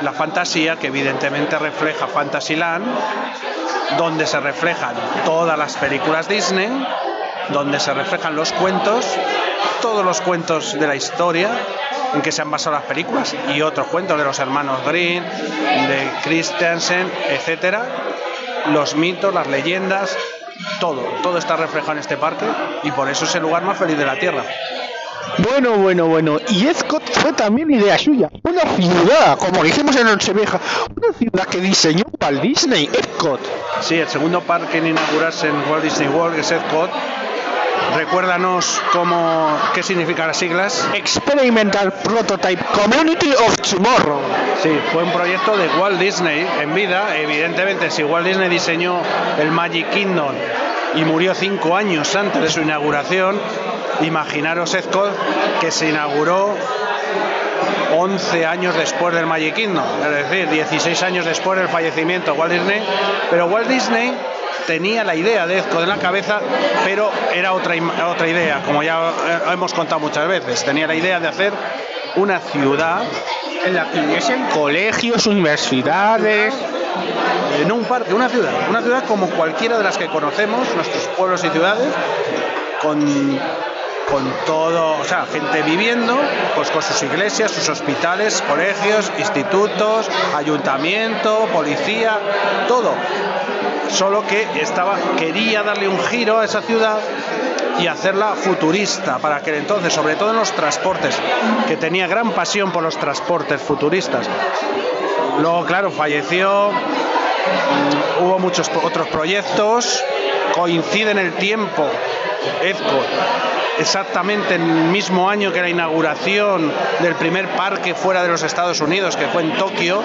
la 0.02 0.12
fantasía, 0.12 0.76
que 0.76 0.88
evidentemente 0.88 1.58
refleja 1.58 2.06
Fantasyland, 2.06 2.84
donde 3.96 4.26
se 4.26 4.38
reflejan 4.40 4.94
todas 5.24 5.58
las 5.58 5.74
películas 5.78 6.28
Disney, 6.28 6.68
donde 7.48 7.80
se 7.80 7.94
reflejan 7.94 8.36
los 8.36 8.52
cuentos, 8.52 9.06
todos 9.80 10.04
los 10.04 10.20
cuentos 10.20 10.78
de 10.78 10.86
la 10.86 10.96
historia 10.96 11.48
en 12.14 12.22
que 12.22 12.32
se 12.32 12.42
han 12.42 12.50
basado 12.50 12.76
las 12.76 12.84
películas 12.84 13.34
y 13.54 13.60
otros 13.62 13.86
cuentos 13.88 14.18
de 14.18 14.24
los 14.24 14.38
hermanos 14.38 14.80
Green, 14.86 15.22
de 15.24 16.10
Christensen, 16.24 17.10
etcétera, 17.28 17.84
los 18.72 18.94
mitos, 18.94 19.32
las 19.34 19.46
leyendas, 19.46 20.16
todo, 20.80 21.02
todo 21.22 21.38
está 21.38 21.56
reflejado 21.56 21.92
en 21.92 21.98
este 21.98 22.16
parque 22.16 22.46
y 22.82 22.90
por 22.90 23.08
eso 23.08 23.24
es 23.24 23.34
el 23.34 23.42
lugar 23.42 23.62
más 23.62 23.78
feliz 23.78 23.96
de 23.98 24.06
la 24.06 24.18
Tierra. 24.18 24.44
Bueno, 25.38 25.76
bueno, 25.76 26.06
bueno. 26.06 26.38
Y 26.48 26.66
Epcot 26.66 27.02
fue 27.12 27.32
también 27.32 27.70
idea 27.70 27.98
suya. 27.98 28.30
Una 28.42 28.62
ciudad, 28.62 29.38
como 29.38 29.62
dijimos 29.62 29.94
en 29.96 30.06
Nochevieja, 30.06 30.58
una 30.96 31.12
ciudad 31.12 31.44
que 31.44 31.60
diseñó 31.60 32.04
Walt 32.20 32.40
Disney, 32.40 32.88
Epcot. 32.92 33.40
Sí, 33.80 33.96
el 33.96 34.08
segundo 34.08 34.40
parque 34.40 34.78
en 34.78 34.88
inaugurarse 34.88 35.48
en 35.48 35.70
Walt 35.70 35.84
Disney 35.84 36.08
World 36.08 36.38
es 36.38 36.50
Epcot. 36.50 36.90
Recuérdanos 37.94 38.82
cómo, 38.92 39.58
qué 39.74 39.82
significan 39.82 40.28
las 40.28 40.36
siglas. 40.36 40.88
Experimental 40.94 41.92
Prototype 41.92 42.62
Community 42.72 43.32
of 43.32 43.56
Tomorrow. 43.56 44.20
Sí, 44.62 44.70
fue 44.92 45.02
un 45.02 45.12
proyecto 45.12 45.56
de 45.56 45.68
Walt 45.80 45.98
Disney 45.98 46.46
en 46.60 46.74
vida. 46.74 47.16
Evidentemente, 47.16 47.90
si 47.90 48.04
Walt 48.04 48.26
Disney 48.26 48.48
diseñó 48.48 49.00
el 49.38 49.50
Magic 49.50 49.90
Kingdom 49.90 50.34
y 50.94 51.04
murió 51.04 51.34
cinco 51.34 51.76
años 51.76 52.14
antes 52.14 52.42
de 52.42 52.50
su 52.50 52.60
inauguración, 52.60 53.40
imaginaros 54.02 54.74
Epcot 54.74 55.12
que 55.60 55.70
se 55.70 55.88
inauguró 55.88 56.54
11 57.96 58.46
años 58.46 58.76
después 58.76 59.14
del 59.14 59.26
Magic 59.26 59.54
Kingdom, 59.54 59.84
es 60.04 60.28
decir, 60.28 60.48
16 60.48 61.02
años 61.02 61.24
después 61.24 61.58
del 61.58 61.68
fallecimiento 61.68 62.32
de 62.32 62.38
Walt 62.38 62.52
Disney, 62.52 62.82
pero 63.30 63.46
Walt 63.46 63.68
Disney 63.68 64.14
tenía 64.66 65.04
la 65.04 65.14
idea 65.14 65.46
de 65.46 65.58
Epcot 65.58 65.82
en 65.82 65.88
la 65.88 65.98
cabeza, 65.98 66.40
pero 66.84 67.10
era 67.34 67.52
otra, 67.52 67.74
otra 68.08 68.28
idea, 68.28 68.62
como 68.64 68.82
ya 68.82 69.10
eh, 69.10 69.52
hemos 69.52 69.72
contado 69.72 70.00
muchas 70.00 70.26
veces, 70.28 70.64
tenía 70.64 70.86
la 70.86 70.94
idea 70.94 71.20
de 71.20 71.28
hacer 71.28 71.52
una 72.16 72.40
ciudad 72.40 73.02
en 73.64 73.74
la 73.74 73.90
que 73.90 74.00
hubiesen 74.00 74.46
colegios, 74.46 75.26
universidades, 75.26 76.54
no 77.66 77.74
un 77.74 77.84
parque, 77.84 78.14
una 78.14 78.28
ciudad, 78.28 78.52
una 78.68 78.82
ciudad 78.82 79.04
como 79.04 79.28
cualquiera 79.30 79.78
de 79.78 79.84
las 79.84 79.98
que 79.98 80.06
conocemos, 80.06 80.66
nuestros 80.74 81.08
pueblos 81.16 81.44
y 81.44 81.50
ciudades, 81.50 81.88
con 82.82 83.38
con 84.10 84.32
todo, 84.46 84.98
o 84.98 85.04
sea, 85.04 85.26
gente 85.26 85.62
viviendo, 85.62 86.16
pues 86.54 86.70
con 86.70 86.82
sus 86.82 87.02
iglesias, 87.02 87.50
sus 87.50 87.68
hospitales, 87.68 88.42
colegios, 88.48 89.12
institutos, 89.18 90.08
ayuntamiento, 90.34 91.46
policía, 91.52 92.18
todo. 92.66 92.94
Solo 93.88 94.26
que 94.26 94.46
estaba, 94.60 94.96
quería 95.16 95.62
darle 95.62 95.88
un 95.88 95.98
giro 95.98 96.38
a 96.38 96.44
esa 96.44 96.62
ciudad 96.62 96.98
y 97.80 97.86
hacerla 97.86 98.34
futurista 98.34 99.18
para 99.18 99.40
que 99.40 99.56
entonces, 99.56 99.92
sobre 99.92 100.16
todo 100.16 100.30
en 100.30 100.36
los 100.36 100.52
transportes, 100.52 101.16
que 101.66 101.76
tenía 101.76 102.06
gran 102.06 102.32
pasión 102.32 102.72
por 102.72 102.82
los 102.82 102.96
transportes 102.96 103.60
futuristas. 103.62 104.26
Luego, 105.40 105.64
claro, 105.64 105.90
falleció, 105.90 106.70
hubo 108.20 108.38
muchos 108.38 108.70
otros 108.82 109.08
proyectos, 109.08 110.04
coincide 110.54 111.12
en 111.12 111.18
el 111.18 111.32
tiempo 111.34 111.88
Epcot 112.62 113.47
exactamente 113.78 114.54
en 114.54 114.62
el 114.62 114.84
mismo 114.88 115.28
año 115.30 115.52
que 115.52 115.60
la 115.60 115.68
inauguración 115.68 116.72
del 117.00 117.14
primer 117.14 117.48
parque 117.50 117.94
fuera 117.94 118.22
de 118.22 118.28
los 118.28 118.42
Estados 118.42 118.80
Unidos, 118.80 119.16
que 119.16 119.26
fue 119.28 119.42
en 119.42 119.56
Tokio. 119.56 120.02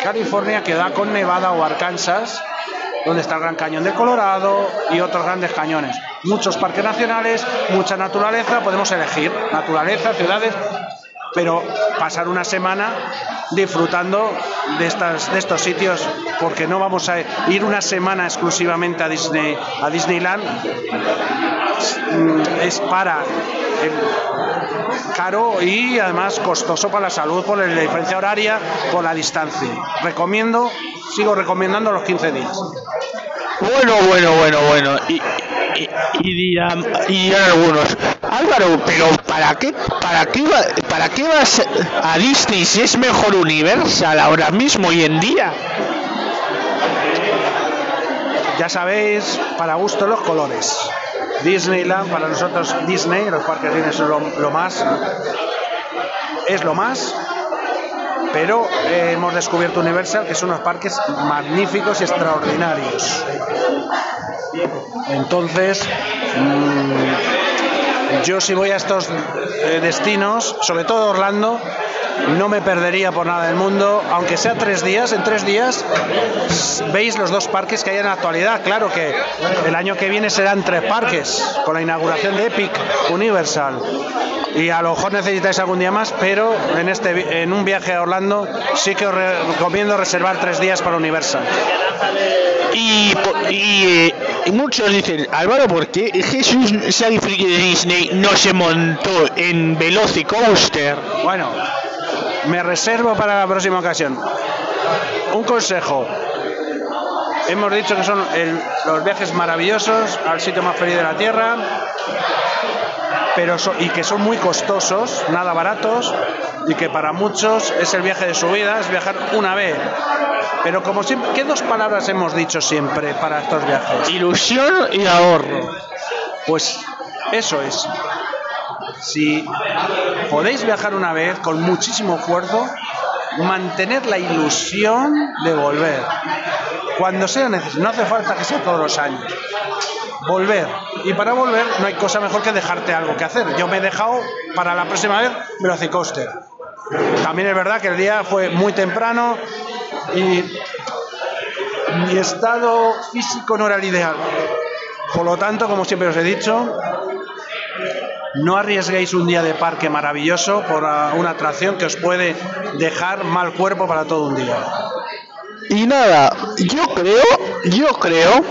California 0.04 0.64
que 0.64 0.76
da 0.76 0.92
con 0.92 1.12
Nevada 1.14 1.52
o 1.52 1.64
Arkansas, 1.64 2.42
donde 3.06 3.22
está 3.22 3.36
el 3.36 3.42
Gran 3.42 3.56
Cañón 3.56 3.84
de 3.84 3.94
Colorado 3.94 4.68
y 4.92 5.00
otros 5.00 5.24
grandes 5.24 5.54
cañones. 5.54 5.96
Muchos 6.24 6.58
parques 6.58 6.84
nacionales, 6.84 7.46
mucha 7.70 7.98
naturaleza, 7.98 8.60
podemos 8.60 8.92
elegir 8.92 9.32
naturaleza, 9.52 10.14
ciudades, 10.14 10.54
pero 11.34 11.64
pasar 11.98 12.28
una 12.28 12.44
semana 12.44 12.94
disfrutando 13.52 14.32
de, 14.78 14.86
estas, 14.86 15.32
de 15.32 15.40
estos 15.40 15.62
sitios, 15.62 16.08
porque 16.40 16.68
no 16.68 16.80
vamos 16.80 17.10
a 17.10 17.20
ir 17.50 17.64
una 17.64 17.82
semana 17.82 18.26
exclusivamente 18.26 19.04
a, 19.04 19.10
Disney, 19.10 19.58
a 19.82 19.90
Disneyland, 19.90 20.44
mm, 22.12 22.42
es 22.62 22.80
para 22.82 23.24
el 23.84 23.92
caro 25.16 25.62
y 25.62 26.00
además 26.00 26.40
costoso 26.40 26.90
para 26.90 27.04
la 27.04 27.10
salud 27.10 27.44
por 27.44 27.58
la 27.58 27.82
diferencia 27.82 28.18
horaria, 28.18 28.60
por 28.92 29.04
la 29.04 29.14
distancia. 29.14 29.70
Recomiendo, 30.04 30.70
sigo 31.16 31.36
recomendando 31.36 31.92
los 31.92 32.04
15 32.04 32.32
días. 32.32 32.58
Bueno, 33.62 33.96
bueno, 34.08 34.34
bueno, 34.36 34.62
bueno. 34.70 34.98
Y, 36.22 36.34
dirán, 36.34 36.86
y 37.08 37.32
algunos, 37.34 37.98
Álvaro, 38.22 38.82
pero 38.86 39.08
¿para 39.28 39.56
qué, 39.56 39.74
para 40.02 40.26
qué, 40.26 40.44
para 40.90 41.10
qué 41.10 41.24
vas 41.24 41.62
a 42.04 42.18
Disney 42.18 42.66
si 42.66 42.82
es 42.82 42.98
mejor 42.98 43.36
Universal 43.36 44.20
ahora 44.20 44.52
mismo, 44.52 44.90
hoy 44.90 45.04
en 45.04 45.20
día? 45.20 45.54
Ya 48.58 48.68
sabéis, 48.68 49.40
para 49.58 49.76
gusto 49.76 50.06
los 50.06 50.20
colores. 50.22 50.78
Disneyland, 51.44 52.12
para 52.12 52.28
nosotros 52.28 52.76
Disney, 52.86 53.30
los 53.30 53.44
parques 53.44 53.74
Disney 53.74 53.94
son 53.94 54.10
lo 54.42 54.52
más, 54.52 54.86
es 56.48 56.64
lo 56.64 56.74
más, 56.74 57.16
pero 58.34 58.68
eh, 58.88 59.12
hemos 59.14 59.34
descubierto 59.34 59.80
Universal, 59.80 60.26
que 60.28 60.36
son 60.36 60.50
unos 60.50 60.62
parques 60.62 61.02
magníficos 61.08 62.02
y 62.02 62.04
extraordinarios. 62.04 63.26
Entonces, 65.08 65.88
mm, 66.38 67.39
yo 68.24 68.42
si 68.42 68.54
voy 68.54 68.72
a 68.72 68.76
estos 68.76 69.10
eh, 69.10 69.80
destinos, 69.82 70.56
sobre 70.62 70.84
todo 70.84 71.10
Orlando, 71.10 71.60
no 72.38 72.50
me 72.50 72.62
perdería 72.62 73.12
por 73.12 73.26
nada 73.26 73.48
del 73.48 73.56
mundo, 73.56 74.04
aunque 74.12 74.38
sea 74.38 74.56
tres 74.56 74.84
días, 74.84 75.14
en 75.14 75.24
tres 75.24 75.46
días 75.46 75.86
veis 76.92 77.18
los 77.18 77.32
dos 77.32 77.48
parques 77.48 77.84
que 77.84 77.92
hay 77.92 77.98
en 77.98 78.06
la 78.06 78.14
actualidad. 78.14 78.62
Claro 78.64 78.92
que 78.92 79.14
el 79.66 79.76
año 79.76 79.96
que 79.96 80.10
viene 80.10 80.30
serán 80.30 80.64
tres 80.64 80.84
parques, 80.84 81.44
con 81.66 81.74
la 81.76 81.82
inauguración 81.82 82.36
de 82.36 82.48
Epic 82.48 82.72
Universal. 83.10 83.80
Y 84.56 84.70
a 84.70 84.82
lo 84.82 84.96
mejor 84.96 85.14
necesitáis 85.14 85.60
algún 85.60 85.80
día 85.80 85.92
más, 85.92 86.14
pero 86.20 86.54
en, 86.78 86.90
este, 86.90 87.44
en 87.44 87.54
un 87.54 87.66
viaje 87.66 87.94
a 87.94 88.02
Orlando 88.02 88.48
sí 88.76 88.96
que 88.96 89.06
os 89.06 89.14
recomiendo 89.14 89.96
reservar 89.96 90.40
tres 90.40 90.60
días 90.60 90.82
para 90.82 90.98
Universal. 90.98 91.44
Y, 92.74 93.14
muchos 94.52 94.90
dicen, 94.92 95.28
Álvaro, 95.32 95.68
¿por 95.68 95.88
qué 95.88 96.12
Jesús 96.24 96.72
Friki 97.22 97.46
de 97.46 97.58
Disney 97.58 98.10
no 98.14 98.30
se 98.30 98.54
montó 98.54 99.28
en 99.36 99.78
Velocicoaster? 99.78 100.98
Bueno, 101.24 101.50
me 102.48 102.64
reservo 102.64 103.16
para 103.16 103.40
la 103.40 103.48
próxima 103.48 103.80
ocasión. 103.80 104.20
Un 105.34 105.44
consejo. 105.44 106.08
Hemos 107.48 107.74
dicho 107.74 107.96
que 107.96 108.04
son 108.04 108.24
los 108.86 109.04
viajes 109.04 109.34
maravillosos 109.34 110.20
al 110.26 110.40
sitio 110.40 110.62
más 110.62 110.78
feliz 110.78 110.96
de 110.96 111.04
la 111.04 111.16
Tierra, 111.16 111.58
pero 113.36 113.56
y 113.80 113.90
que 113.90 114.04
son 114.04 114.22
muy 114.22 114.38
costosos, 114.38 115.26
nada 115.30 115.54
baratos, 115.54 116.14
y 116.68 116.76
que 116.76 116.90
para 116.90 117.12
muchos 117.12 117.74
es 117.80 117.94
el 117.94 118.02
viaje 118.02 118.28
de 118.28 118.36
su 118.36 118.50
vida, 118.52 118.80
es 118.80 118.90
viajar 118.90 119.16
una 119.34 119.56
vez. 119.56 119.76
Pero 120.64 120.84
como 120.84 121.04
siempre, 121.04 121.32
¿qué 121.34 121.44
dos 121.44 121.62
palabras 121.62 122.08
hemos 122.10 122.36
dicho 122.36 122.62
siempre 122.62 123.14
para 123.16 123.42
estos 123.42 123.66
viajes? 123.66 124.10
Ilusión 124.10 124.90
y 124.92 125.06
ahorro. 125.06 125.70
Pues 126.48 126.80
eso 127.32 127.62
es. 127.62 127.88
Si 129.02 129.46
podéis 130.30 130.64
viajar 130.66 130.94
una 130.94 131.14
vez 131.14 131.40
con 131.40 131.62
muchísimo 131.62 132.16
esfuerzo, 132.16 132.68
mantener 133.38 134.06
la 134.06 134.18
ilusión 134.18 135.14
de 135.44 135.54
volver. 135.54 136.04
Cuando 136.98 137.28
sea 137.28 137.48
necesario, 137.48 137.84
no 137.84 137.90
hace 137.90 138.06
falta 138.06 138.36
que 138.36 138.44
sea 138.44 138.62
todos 138.62 138.80
los 138.80 138.98
años. 138.98 139.24
Volver. 140.28 140.68
Y 141.06 141.14
para 141.14 141.34
volver 141.34 141.66
no 141.80 141.88
hay 141.88 141.94
cosa 141.94 142.20
mejor 142.20 142.42
que 142.42 142.52
dejarte 142.52 142.94
algo 142.94 143.16
que 143.16 143.24
hacer. 143.24 143.56
Yo 143.56 143.68
me 143.68 143.78
he 143.78 143.82
dejado 143.82 144.20
para 144.56 144.76
la 144.76 144.86
próxima 144.86 145.22
vez 145.22 145.32
Velocicoaster. 145.62 146.30
También 147.24 147.48
es 147.48 147.56
verdad 147.56 147.80
que 147.80 147.88
el 147.88 147.98
día 147.98 148.24
fue 148.24 148.50
muy 148.50 148.74
temprano 148.74 149.38
y 150.16 150.60
mi 152.08 152.18
estado 152.18 152.94
físico 153.12 153.58
no 153.58 153.68
era 153.68 153.76
el 153.76 153.84
ideal. 153.84 154.16
Por 155.14 155.26
lo 155.26 155.38
tanto, 155.38 155.68
como 155.68 155.86
siempre 155.86 156.10
os 156.10 156.18
he 156.18 156.24
dicho, 156.24 156.78
no 158.36 158.58
arriesguéis 158.58 159.14
un 159.14 159.28
día 159.28 159.42
de 159.42 159.54
parque 159.54 159.90
maravilloso 159.90 160.64
por 160.68 160.84
una 160.84 161.32
atracción 161.32 161.78
que 161.78 161.86
os 161.86 161.96
puede 161.96 162.36
dejar 162.78 163.24
mal 163.24 163.54
cuerpo 163.54 163.88
para 163.88 164.06
todo 164.06 164.28
un 164.28 164.36
día. 164.36 164.58
Y 165.70 165.86
nada, 165.88 166.32
yo 166.58 166.94
creo, 166.94 167.24
yo 167.66 167.88
creo 168.00 168.44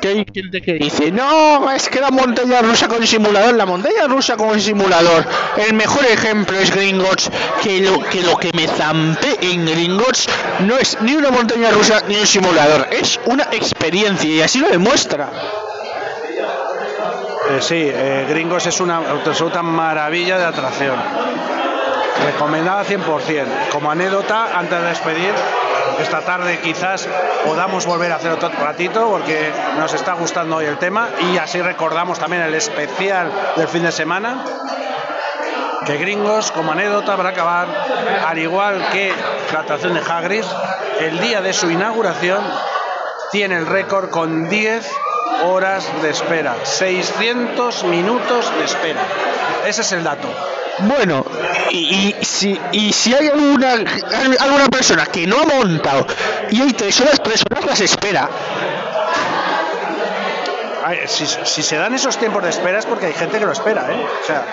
que 0.00 0.08
hay 0.08 0.26
gente 0.32 0.60
que 0.60 0.74
dice, 0.74 1.10
no, 1.10 1.70
es 1.70 1.88
que 1.88 2.00
la 2.00 2.10
montaña 2.10 2.62
rusa 2.62 2.88
con 2.88 3.06
simulador, 3.06 3.54
la 3.54 3.66
montaña 3.66 4.06
rusa 4.06 4.36
con 4.36 4.60
simulador, 4.60 5.24
el 5.56 5.74
mejor 5.74 6.04
ejemplo 6.06 6.58
es 6.58 6.70
Gringotts, 6.70 7.30
que 7.62 7.80
lo 7.80 8.00
que, 8.04 8.22
lo 8.22 8.36
que 8.36 8.50
me 8.54 8.66
zampé 8.66 9.36
en 9.40 9.66
Gringotts 9.66 10.28
no 10.60 10.76
es 10.76 10.98
ni 11.00 11.14
una 11.14 11.30
montaña 11.30 11.70
rusa 11.70 12.02
ni 12.08 12.16
un 12.16 12.26
simulador, 12.26 12.88
es 12.90 13.20
una 13.26 13.44
experiencia 13.52 14.30
y 14.30 14.40
así 14.42 14.58
lo 14.58 14.68
demuestra. 14.68 15.30
Eh, 17.48 17.58
sí, 17.60 17.88
eh, 17.92 18.26
Gringos 18.28 18.66
es 18.66 18.80
una 18.80 18.96
absoluta 18.96 19.62
maravilla 19.62 20.36
de 20.36 20.44
atracción. 20.46 20.96
Recomendada 22.24 22.84
100%. 22.84 23.68
Como 23.70 23.90
anécdota, 23.90 24.58
antes 24.58 24.80
de 24.80 24.88
despedir, 24.88 25.32
esta 26.00 26.20
tarde 26.20 26.60
quizás 26.60 27.08
podamos 27.44 27.86
volver 27.86 28.12
a 28.12 28.16
hacer 28.16 28.32
otro 28.32 28.48
ratito 28.48 29.08
porque 29.08 29.50
nos 29.78 29.94
está 29.94 30.14
gustando 30.14 30.56
hoy 30.56 30.66
el 30.66 30.78
tema 30.78 31.08
y 31.32 31.38
así 31.38 31.60
recordamos 31.60 32.18
también 32.18 32.42
el 32.42 32.54
especial 32.54 33.30
del 33.56 33.68
fin 33.68 33.82
de 33.82 33.92
semana. 33.92 34.44
Que 35.84 35.98
Gringos, 35.98 36.50
como 36.50 36.72
anécdota 36.72 37.16
para 37.16 37.28
acabar, 37.28 37.68
al 38.26 38.38
igual 38.38 38.88
que 38.90 39.12
la 39.52 39.60
atracción 39.60 39.94
de 39.94 40.00
Hagrid, 40.00 40.44
el 41.00 41.20
día 41.20 41.40
de 41.40 41.52
su 41.52 41.70
inauguración 41.70 42.42
tiene 43.30 43.56
el 43.56 43.66
récord 43.66 44.10
con 44.10 44.48
10 44.48 44.90
horas 45.44 45.88
de 46.02 46.10
espera. 46.10 46.56
600 46.64 47.84
minutos 47.84 48.52
de 48.58 48.64
espera. 48.64 49.02
Ese 49.64 49.82
es 49.82 49.92
el 49.92 50.02
dato. 50.02 50.28
Bueno, 50.80 51.24
y, 51.70 52.14
y 52.20 52.24
si, 52.24 52.60
y 52.72 52.92
si 52.92 53.14
hay 53.14 53.28
alguna, 53.28 53.72
alguna 54.40 54.68
persona 54.70 55.06
que 55.06 55.26
no 55.26 55.40
ha 55.40 55.44
montado 55.44 56.06
y 56.50 56.60
hay 56.60 56.72
tres 56.72 57.00
horas, 57.00 57.20
tres 57.22 57.42
horas 57.50 57.64
las 57.64 57.80
espera. 57.80 58.28
Ay, 60.84 61.00
Si, 61.06 61.26
si 61.26 61.62
se 61.62 61.76
dan 61.76 61.94
esos 61.94 62.16
tiempos 62.18 62.42
de 62.42 62.50
espera 62.50 62.78
es 62.78 62.86
porque 62.86 63.06
hay 63.06 63.14
gente 63.14 63.38
que 63.38 63.46
lo 63.46 63.52
espera, 63.52 63.90
¿eh? 63.90 64.06
O 64.22 64.26
sea, 64.26 64.44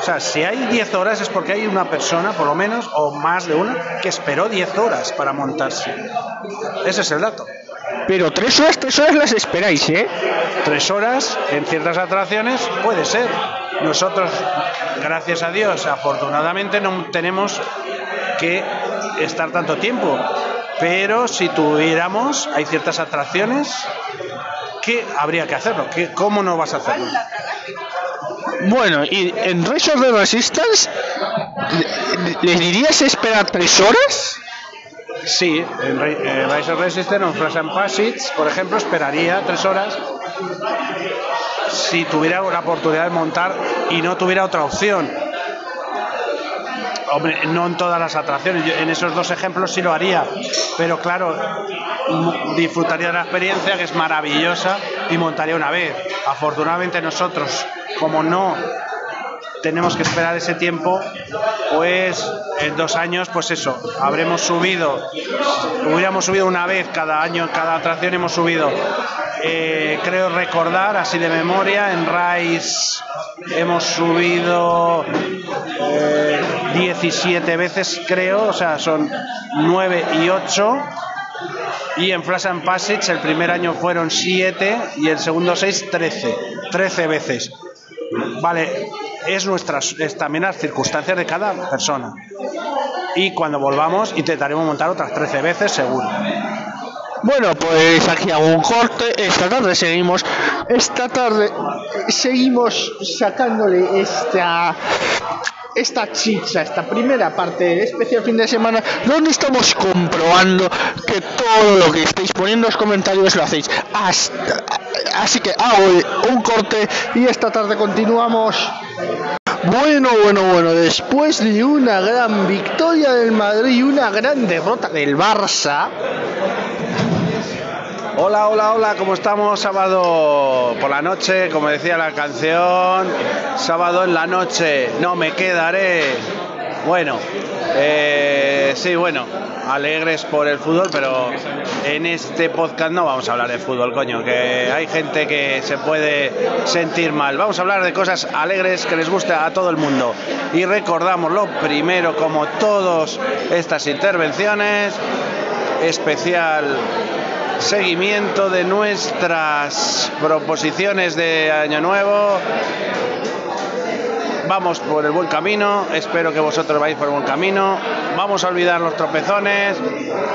o 0.00 0.02
sea, 0.02 0.20
si 0.20 0.42
hay 0.42 0.66
10 0.66 0.94
horas 0.94 1.20
es 1.20 1.28
porque 1.28 1.52
hay 1.52 1.66
una 1.66 1.88
persona, 1.88 2.32
por 2.32 2.46
lo 2.46 2.54
menos, 2.54 2.88
o 2.94 3.12
más 3.12 3.46
de 3.46 3.54
una, 3.54 3.98
que 4.02 4.08
esperó 4.08 4.48
10 4.48 4.76
horas 4.78 5.12
para 5.12 5.32
montarse. 5.32 5.94
Ese 6.84 7.00
es 7.00 7.10
el 7.10 7.20
dato. 7.20 7.46
Pero 8.06 8.30
tres 8.32 8.60
horas, 8.60 8.78
tres 8.78 8.98
horas 8.98 9.14
las 9.14 9.32
esperáis, 9.32 9.88
¿eh? 9.88 10.06
Tres 10.64 10.90
horas 10.90 11.36
en 11.50 11.64
ciertas 11.66 11.98
atracciones 11.98 12.60
puede 12.84 13.04
ser. 13.04 13.26
Nosotros, 13.82 14.30
gracias 15.02 15.42
a 15.42 15.50
Dios, 15.50 15.86
afortunadamente 15.86 16.80
no 16.80 17.06
tenemos 17.12 17.60
que 18.38 18.64
estar 19.20 19.50
tanto 19.50 19.76
tiempo. 19.76 20.18
Pero 20.80 21.26
si 21.28 21.48
tuviéramos, 21.48 22.48
hay 22.54 22.66
ciertas 22.66 22.98
atracciones 22.98 23.74
que 24.82 25.06
habría 25.18 25.46
que 25.46 25.54
hacerlo. 25.54 25.86
¿Qué- 25.94 26.12
¿Cómo 26.12 26.42
no 26.42 26.56
vas 26.56 26.74
a 26.74 26.78
hacerlo? 26.78 27.06
Bueno, 28.68 29.04
y 29.04 29.32
en 29.36 29.64
Rise 29.64 29.92
of 29.92 30.00
the 30.00 30.12
Resistance, 30.12 30.88
¿le- 32.24 32.36
¿les 32.42 32.58
dirías 32.60 33.00
esperar 33.02 33.50
tres 33.50 33.80
horas? 33.80 34.36
Sí, 35.24 35.64
en 35.82 35.98
Re- 35.98 36.18
eh, 36.22 36.46
Rise 36.46 36.72
of 36.72 36.80
Resistance 36.80 37.24
o 37.24 37.32
Flash 37.32 37.56
and 37.56 37.72
Passage, 37.74 38.18
por 38.36 38.46
ejemplo, 38.46 38.76
esperaría 38.76 39.42
tres 39.46 39.64
horas 39.64 39.96
si 41.70 42.04
tuviera 42.04 42.40
la 42.42 42.60
oportunidad 42.60 43.04
de 43.04 43.10
montar 43.10 43.54
y 43.90 44.02
no 44.02 44.16
tuviera 44.16 44.44
otra 44.44 44.64
opción. 44.64 45.10
Hombre, 47.12 47.46
no 47.46 47.66
en 47.66 47.76
todas 47.76 48.00
las 48.00 48.16
atracciones, 48.16 48.64
en 48.78 48.90
esos 48.90 49.14
dos 49.14 49.30
ejemplos 49.30 49.72
sí 49.72 49.80
lo 49.80 49.92
haría, 49.92 50.24
pero 50.76 50.98
claro, 50.98 51.34
disfrutaría 52.56 53.08
de 53.08 53.12
la 53.12 53.22
experiencia 53.22 53.76
que 53.76 53.84
es 53.84 53.94
maravillosa 53.94 54.78
y 55.08 55.16
montaría 55.16 55.54
una 55.56 55.70
vez. 55.70 55.94
Afortunadamente 56.26 57.00
nosotros, 57.00 57.64
como 58.00 58.22
no 58.22 58.54
tenemos 59.66 59.96
que 59.96 60.04
esperar 60.04 60.36
ese 60.36 60.54
tiempo, 60.54 61.00
pues 61.74 62.24
en 62.60 62.76
dos 62.76 62.94
años, 62.94 63.28
pues 63.32 63.50
eso, 63.50 63.76
habremos 64.00 64.40
subido, 64.40 65.10
hubiéramos 65.92 66.24
subido 66.24 66.46
una 66.46 66.66
vez 66.66 66.86
cada 66.94 67.20
año, 67.20 67.48
cada 67.52 67.74
atracción 67.74 68.14
hemos 68.14 68.30
subido, 68.30 68.70
eh, 69.42 69.98
creo 70.04 70.28
recordar, 70.28 70.96
así 70.96 71.18
de 71.18 71.28
memoria, 71.28 71.92
en 71.92 72.06
Rise 72.06 73.02
hemos 73.56 73.82
subido 73.82 75.04
eh, 75.80 76.40
17 76.74 77.56
veces, 77.56 78.02
creo, 78.06 78.44
o 78.44 78.52
sea, 78.52 78.78
son 78.78 79.10
9 79.62 80.04
y 80.22 80.28
8. 80.28 80.78
Y 81.98 82.12
en 82.12 82.22
Flash 82.22 82.46
and 82.46 82.64
Passage 82.64 83.10
el 83.10 83.18
primer 83.18 83.50
año 83.50 83.74
fueron 83.74 84.10
7 84.10 84.78
y 84.98 85.08
el 85.08 85.18
segundo 85.18 85.56
6, 85.56 85.90
13. 85.90 86.36
13 86.70 87.06
veces. 87.06 87.50
Vale, 88.40 88.88
es 89.26 89.46
nuestras, 89.46 89.94
es 89.98 90.16
también 90.16 90.42
las 90.42 90.56
circunstancias 90.56 91.16
de 91.16 91.26
cada 91.26 91.52
persona. 91.70 92.12
Y 93.14 93.32
cuando 93.32 93.58
volvamos 93.58 94.12
intentaremos 94.16 94.64
montar 94.64 94.90
otras 94.90 95.12
13 95.12 95.42
veces 95.42 95.72
seguro. 95.72 96.08
Bueno, 97.22 97.54
pues 97.54 98.06
aquí 98.08 98.30
hago 98.30 98.46
un 98.46 98.62
corte. 98.62 99.26
Esta 99.26 99.48
tarde 99.48 99.74
seguimos. 99.74 100.24
Esta 100.68 101.08
tarde 101.08 101.50
seguimos 102.08 102.92
sacándole 103.18 104.00
esta. 104.00 104.76
Esta 105.74 106.10
chicha, 106.10 106.62
esta 106.62 106.84
primera 106.84 107.36
parte 107.36 107.64
del 107.64 107.80
especial 107.80 108.22
fin 108.22 108.36
de 108.38 108.48
semana, 108.48 108.82
donde 109.04 109.30
estamos 109.30 109.74
comprobando 109.74 110.70
que 111.06 111.20
todo 111.20 111.76
lo 111.76 111.92
que 111.92 112.02
estáis 112.02 112.32
poniendo 112.32 112.66
en 112.66 112.72
los 112.72 112.78
comentarios 112.78 113.36
lo 113.36 113.42
hacéis. 113.42 113.68
Hasta, 113.92 114.64
así 115.16 115.40
que 115.40 115.50
hago 115.50 116.30
un 116.30 116.42
corte 116.42 116.88
y 117.14 117.26
esta 117.26 117.50
tarde 117.50 117.76
continuamos. 117.76 118.56
Bueno, 119.64 120.10
bueno, 120.22 120.42
bueno, 120.52 120.72
después 120.72 121.42
de 121.42 121.62
una 121.62 122.00
gran 122.00 122.46
victoria 122.48 123.12
del 123.12 123.32
Madrid 123.32 123.76
y 123.76 123.82
una 123.82 124.10
gran 124.10 124.46
derrota 124.46 124.88
del 124.88 125.16
Barça, 125.16 125.88
Hola, 128.18 128.48
hola, 128.48 128.72
hola, 128.72 128.94
¿cómo 128.96 129.12
estamos? 129.12 129.60
Sábado 129.60 130.74
por 130.80 130.88
la 130.88 131.02
noche, 131.02 131.50
como 131.50 131.68
decía 131.68 131.98
la 131.98 132.12
canción, 132.12 133.06
sábado 133.56 134.04
en 134.04 134.14
la 134.14 134.26
noche, 134.26 134.88
no 135.00 135.14
me 135.14 135.32
quedaré. 135.32 136.14
Bueno, 136.86 137.18
eh, 137.74 138.72
sí, 138.74 138.96
bueno, 138.96 139.26
alegres 139.66 140.24
por 140.24 140.46
el 140.48 140.58
fútbol, 140.58 140.88
pero 140.90 141.30
en 141.84 142.06
este 142.06 142.50
podcast 142.50 142.92
no 142.92 143.04
vamos 143.04 143.28
a 143.28 143.32
hablar 143.32 143.50
de 143.50 143.58
fútbol, 143.58 143.92
coño, 143.92 144.24
que 144.24 144.70
hay 144.72 144.86
gente 144.86 145.26
que 145.26 145.60
se 145.62 145.78
puede 145.78 146.32
sentir 146.64 147.12
mal. 147.12 147.36
Vamos 147.36 147.58
a 147.58 147.62
hablar 147.62 147.82
de 147.82 147.92
cosas 147.92 148.26
alegres 148.32 148.86
que 148.86 148.96
les 148.96 149.08
gusta 149.08 149.44
a 149.44 149.52
todo 149.52 149.70
el 149.70 149.76
mundo. 149.76 150.14
Y 150.54 150.64
recordamos 150.64 151.32
lo 151.32 151.46
primero, 151.60 152.16
como 152.16 152.46
todas 152.46 153.18
estas 153.50 153.86
intervenciones, 153.86 154.94
especial 155.82 156.76
seguimiento 157.58 158.50
de 158.50 158.64
nuestras 158.64 160.12
proposiciones 160.20 161.16
de 161.16 161.50
Año 161.50 161.80
Nuevo. 161.80 162.38
Vamos 164.48 164.78
por 164.78 165.04
el 165.04 165.10
buen 165.10 165.28
camino, 165.28 165.86
espero 165.92 166.32
que 166.32 166.38
vosotros 166.38 166.80
vais 166.80 166.96
por 166.96 167.08
el 167.08 167.14
buen 167.14 167.24
camino. 167.24 167.78
Vamos 168.16 168.44
a 168.44 168.48
olvidar 168.48 168.80
los 168.80 168.96
tropezones, 168.96 169.76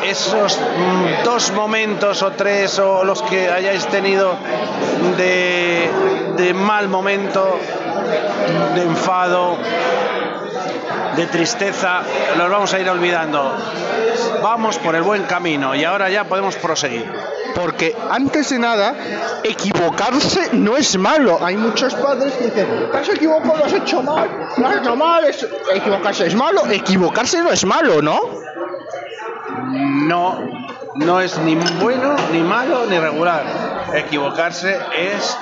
esos 0.03 0.59
mm, 0.59 1.23
dos 1.23 1.51
momentos 1.51 2.21
o 2.21 2.31
tres 2.31 2.77
o 2.79 3.03
los 3.05 3.21
que 3.21 3.49
hayáis 3.49 3.87
tenido 3.87 4.35
de, 5.17 5.89
de 6.35 6.53
mal 6.53 6.89
momento, 6.89 7.57
de 8.75 8.83
enfado, 8.83 9.57
de 11.15 11.25
tristeza, 11.27 12.01
los 12.37 12.49
vamos 12.49 12.73
a 12.73 12.79
ir 12.79 12.89
olvidando. 12.89 13.57
Vamos 14.41 14.77
por 14.79 14.95
el 14.95 15.03
buen 15.03 15.23
camino 15.23 15.75
y 15.75 15.83
ahora 15.83 16.09
ya 16.09 16.23
podemos 16.23 16.55
proseguir. 16.55 17.05
Porque 17.55 17.95
antes 18.09 18.49
de 18.49 18.59
nada, 18.59 18.95
equivocarse 19.43 20.49
no 20.53 20.77
es 20.77 20.97
malo. 20.97 21.37
Hay 21.43 21.57
muchos 21.57 21.93
padres 21.95 22.33
que 22.35 22.45
dicen, 22.45 22.89
te 22.91 22.97
has 22.97 23.09
equivocado, 23.09 23.57
lo 23.57 23.65
has 23.65 23.73
hecho 23.73 24.01
mal, 24.01 24.29
lo 24.57 24.67
has 24.67 24.77
hecho 24.77 24.95
mal, 24.95 25.25
es- 25.25 25.47
equivocarse 25.73 26.27
es 26.27 26.35
malo, 26.35 26.65
equivocarse 26.71 27.41
no 27.43 27.51
es 27.51 27.65
malo, 27.65 28.01
¿no? 28.01 28.19
No, 30.07 30.39
no 30.95 31.21
es 31.21 31.37
ni 31.39 31.55
bueno, 31.81 32.15
ni 32.31 32.39
malo, 32.41 32.85
ni 32.87 32.97
regular. 32.99 33.43
Equivocarse 33.93 34.77
es 34.97 35.37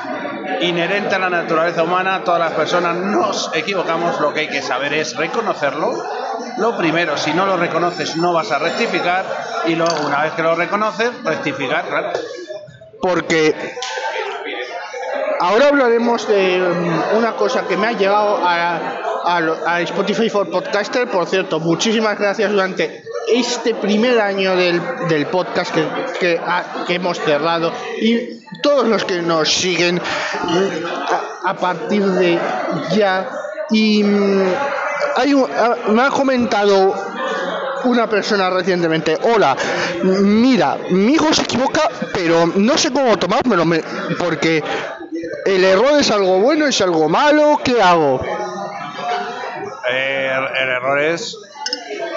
inherente 0.62 1.16
a 1.16 1.20
la 1.20 1.30
naturaleza 1.30 1.84
humana. 1.84 2.24
Todas 2.24 2.40
las 2.40 2.54
personas 2.54 2.96
nos 2.96 3.52
equivocamos. 3.54 4.20
Lo 4.20 4.34
que 4.34 4.42
hay 4.42 4.48
que 4.48 4.62
saber 4.62 4.94
es 4.94 5.16
reconocerlo. 5.16 5.92
Lo 6.58 6.78
primero, 6.78 7.18
si 7.18 7.34
no 7.34 7.46
lo 7.46 7.58
reconoces, 7.58 8.18
no 8.18 8.34
vas 8.34 8.52
a 8.52 8.60
rectificar. 8.60 9.26
Y 9.68 9.76
luego, 9.76 9.96
una 10.06 10.24
vez 10.24 10.34
que 10.34 10.44
lo 10.44 10.56
reconoces, 10.56 11.12
rectificar. 11.24 12.14
Porque 13.02 13.56
ahora 15.40 15.70
hablaremos 15.70 16.28
de 16.28 16.60
mm, 16.60 17.18
una 17.18 17.36
cosa 17.36 17.66
que 17.68 17.78
me 17.78 17.88
ha 17.88 17.92
llegado 17.94 18.38
a, 18.46 18.78
a, 19.24 19.38
a 19.66 19.82
Spotify 19.82 20.30
for 20.30 20.50
Podcaster. 20.50 21.08
Por 21.08 21.28
cierto, 21.28 21.60
muchísimas 21.60 22.20
gracias 22.20 22.52
durante 22.52 23.04
este 23.34 23.76
primer 23.76 24.20
año 24.20 24.56
del, 24.56 24.82
del 25.08 25.28
podcast 25.28 25.74
que, 25.74 25.88
que, 26.20 26.40
ha- 26.44 26.86
que 26.88 26.96
hemos 26.96 27.20
cerrado 27.20 27.72
y 28.02 28.40
todos 28.62 28.88
los 28.88 29.06
que 29.06 29.22
nos 29.22 29.50
siguen 29.54 29.96
mm, 29.96 30.86
a, 31.46 31.50
a 31.52 31.54
partir 31.56 32.04
de 32.06 32.40
ya. 32.96 33.30
Y 33.72 34.04
mm, 34.04 34.44
hay 35.18 35.34
un- 35.34 35.50
ah, 35.56 35.76
me 35.90 36.02
ha 36.04 36.10
comentado 36.10 36.94
una 37.86 38.10
persona 38.10 38.50
recientemente, 38.50 39.18
hola, 39.34 39.56
mira, 40.04 40.78
mi 40.90 41.14
hijo 41.14 41.34
se 41.34 41.44
equivoca, 41.44 41.90
pero 42.14 42.46
no 42.56 42.78
sé 42.78 42.92
cómo 42.92 43.18
tomármelo, 43.18 43.64
me- 43.66 43.84
porque 44.18 44.62
el 45.46 45.64
error 45.64 46.00
es 46.00 46.12
algo 46.12 46.40
bueno, 46.40 46.66
es 46.68 46.82
algo 46.82 47.08
malo, 47.08 47.60
¿qué 47.64 47.82
hago? 47.82 48.20
Eh, 49.92 50.32
el 50.62 50.70
error 50.70 51.00
es, 51.00 51.38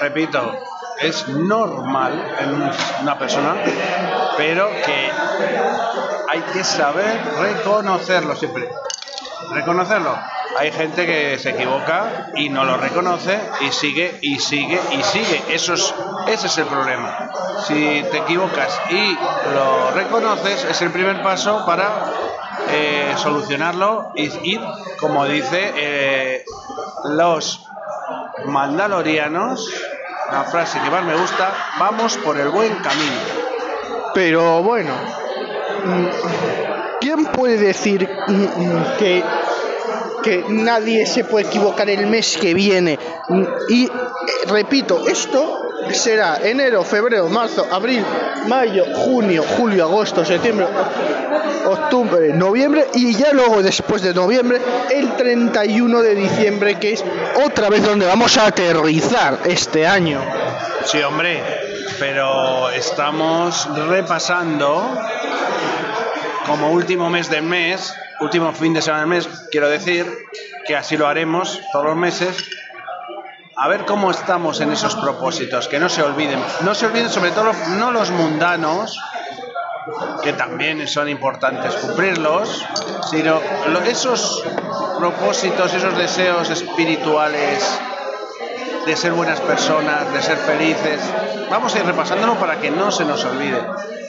repito, 0.01 0.57
es 0.99 1.27
normal 1.27 2.35
en 2.39 2.71
una 3.01 3.17
persona, 3.17 3.55
pero 4.37 4.69
que 4.69 5.11
hay 6.29 6.41
que 6.53 6.63
saber 6.63 7.21
reconocerlo 7.39 8.35
siempre. 8.35 8.69
Reconocerlo. 9.51 10.17
Hay 10.57 10.71
gente 10.71 11.05
que 11.05 11.39
se 11.39 11.51
equivoca 11.51 12.27
y 12.35 12.49
no 12.49 12.63
lo 12.63 12.77
reconoce 12.77 13.39
y 13.61 13.71
sigue 13.71 14.19
y 14.21 14.39
sigue 14.39 14.79
y 14.91 15.03
sigue. 15.03 15.41
Eso 15.49 15.73
es, 15.73 15.93
ese 16.27 16.47
es 16.47 16.57
el 16.59 16.65
problema. 16.65 17.31
Si 17.65 18.05
te 18.11 18.17
equivocas 18.19 18.79
y 18.89 19.17
lo 19.53 19.91
reconoces, 19.91 20.63
es 20.65 20.81
el 20.81 20.91
primer 20.91 21.23
paso 21.23 21.65
para 21.65 21.89
eh, 22.69 23.13
solucionarlo 23.17 24.11
y 24.15 24.51
ir, 24.51 24.61
como 24.99 25.25
dice 25.25 25.73
eh, 25.75 26.45
los 27.05 27.65
mandalorianos, 28.45 29.69
la 30.33 30.45
frase 30.45 30.79
que 30.81 30.89
más 30.89 31.05
me 31.05 31.15
gusta, 31.15 31.53
vamos 31.77 32.17
por 32.17 32.39
el 32.39 32.49
buen 32.49 32.73
camino. 32.77 33.21
Pero 34.15 34.63
bueno, 34.63 34.91
mm, 35.85 36.07
¿quién 36.99 37.25
puede 37.25 37.57
decir 37.57 38.09
mm, 38.27 38.33
mm, 38.33 38.97
que, 38.97 39.23
que 40.23 40.43
nadie 40.49 41.05
se 41.05 41.23
puede 41.23 41.45
equivocar 41.45 41.87
el 41.87 42.07
mes 42.07 42.35
que 42.37 42.55
viene? 42.55 42.97
Y 43.69 43.85
eh, 43.85 43.91
repito, 44.47 45.07
esto 45.07 45.62
será 45.91 46.39
enero, 46.43 46.83
febrero, 46.83 47.27
marzo, 47.29 47.67
abril, 47.71 48.03
mayo, 48.47 48.85
junio, 48.95 49.43
julio, 49.57 49.85
agosto, 49.85 50.25
septiembre, 50.25 50.67
octubre, 51.65 52.33
noviembre 52.33 52.87
y 52.93 53.13
ya 53.15 53.31
luego 53.33 53.61
después 53.61 54.01
de 54.01 54.13
noviembre 54.13 54.59
el 54.91 55.15
31 55.15 56.01
de 56.01 56.15
diciembre 56.15 56.79
que 56.79 56.93
es 56.93 57.03
otra 57.45 57.69
vez 57.69 57.83
donde 57.83 58.05
vamos 58.05 58.37
a 58.37 58.47
aterrizar 58.47 59.39
este 59.45 59.85
año. 59.85 60.21
Sí, 60.85 61.01
hombre, 61.01 61.41
pero 61.99 62.69
estamos 62.69 63.67
repasando 63.87 64.99
como 66.45 66.71
último 66.71 67.09
mes 67.09 67.29
del 67.29 67.43
mes, 67.43 67.93
último 68.19 68.51
fin 68.53 68.73
de 68.73 68.81
semana 68.81 69.03
del 69.03 69.09
mes, 69.09 69.27
quiero 69.51 69.69
decir 69.69 70.05
que 70.65 70.75
así 70.75 70.97
lo 70.97 71.07
haremos 71.07 71.61
todos 71.71 71.85
los 71.85 71.95
meses. 71.95 72.35
A 73.55 73.67
ver 73.67 73.85
cómo 73.85 74.09
estamos 74.09 74.61
en 74.61 74.71
esos 74.71 74.95
propósitos, 74.95 75.67
que 75.67 75.79
no 75.79 75.87
se 75.87 76.01
olviden. 76.01 76.39
No 76.61 76.73
se 76.73 76.87
olviden 76.87 77.09
sobre 77.09 77.31
todo 77.31 77.51
no 77.77 77.91
los 77.91 78.09
mundanos, 78.09 78.99
que 80.23 80.33
también 80.33 80.87
son 80.87 81.07
importantes 81.07 81.75
cumplirlos, 81.75 82.65
sino 83.11 83.39
esos 83.85 84.43
propósitos, 84.97 85.73
esos 85.73 85.95
deseos 85.97 86.49
espirituales 86.49 87.79
de 88.87 88.95
ser 88.95 89.13
buenas 89.13 89.39
personas, 89.39 90.11
de 90.11 90.21
ser 90.21 90.37
felices. 90.37 90.99
Vamos 91.49 91.75
a 91.75 91.79
ir 91.79 91.85
repasándolo 91.85 92.35
para 92.35 92.59
que 92.59 92.71
no 92.71 92.91
se 92.91 93.05
nos 93.05 93.23
olvide. 93.23 93.61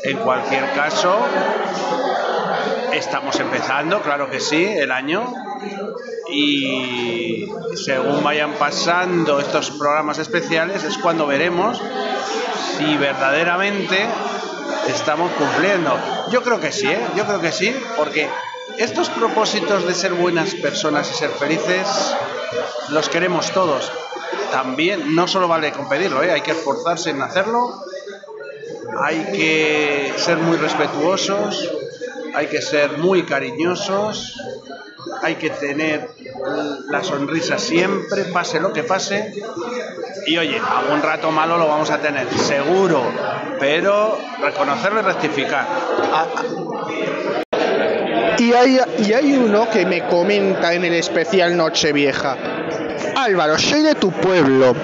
En 0.05 0.19
cualquier 0.19 0.73
caso, 0.73 1.19
estamos 2.93 3.39
empezando, 3.41 4.01
claro 4.01 4.31
que 4.31 4.41
sí, 4.41 4.65
el 4.65 4.91
año. 4.91 5.44
Y 6.31 7.47
según 7.77 8.23
vayan 8.23 8.55
pasando 8.55 9.41
estos 9.41 9.71
programas 9.73 10.19
especiales 10.19 10.85
es 10.85 10.99
cuando 10.99 11.27
veremos 11.27 11.81
si 12.77 12.97
verdaderamente 12.97 14.07
estamos 14.89 15.31
cumpliendo. 15.33 15.97
Yo 16.31 16.43
creo 16.43 16.61
que 16.61 16.73
sí, 16.73 16.89
¿eh? 16.89 17.01
yo 17.17 17.25
creo 17.25 17.41
que 17.41 17.53
sí, 17.53 17.75
porque 17.97 18.29
estos 18.79 19.09
propósitos 19.11 19.87
de 19.87 19.95
ser 19.95 20.15
buenas 20.15 20.55
personas 20.55 21.11
y 21.11 21.15
ser 21.15 21.31
felices 21.31 22.15
los 22.91 23.09
queremos 23.09 23.51
todos. 23.53 23.91
También 24.51 25.15
no 25.15 25.27
solo 25.29 25.49
vale 25.49 25.73
con 25.73 25.89
pedirlo, 25.89 26.23
¿eh? 26.23 26.33
hay 26.33 26.41
que 26.41 26.53
esforzarse 26.53 27.11
en 27.11 27.23
hacerlo, 27.23 27.75
hay 29.01 29.25
que 29.33 30.15
ser 30.17 30.39
muy 30.39 30.57
respetuosos, 30.57 31.71
hay 32.35 32.47
que 32.47 32.63
ser 32.63 32.99
muy 32.99 33.25
cariñosos, 33.25 34.41
hay 35.23 35.37
que 35.37 35.51
tener 35.51 36.09
la 36.91 37.03
sonrisa 37.03 37.59
siempre, 37.59 38.25
pase 38.27 38.61
lo 38.61 38.73
que 38.73 38.83
pase. 38.83 39.33
Y 40.27 40.37
oye, 40.39 40.59
algún 40.59 41.03
rato 41.03 41.31
malo 41.31 41.59
lo 41.59 41.69
vamos 41.69 41.91
a 41.91 41.99
tener, 41.99 42.27
seguro, 42.39 43.03
pero 43.59 44.19
reconocerlo 44.41 45.01
y 45.01 45.03
rectificar. 45.03 45.67
Y 48.39 48.53
hay, 48.53 48.81
y 48.99 49.13
hay 49.13 49.33
uno 49.37 49.71
que 49.71 49.87
me 49.87 50.07
comenta 50.07 50.75
en 50.75 50.85
el 50.85 50.95
especial 50.95 51.57
Nochevieja. 51.57 52.37
Álvaro, 53.17 53.59
soy 53.59 53.83
de 53.83 53.95
tu 53.95 54.11
pueblo. 54.11 54.75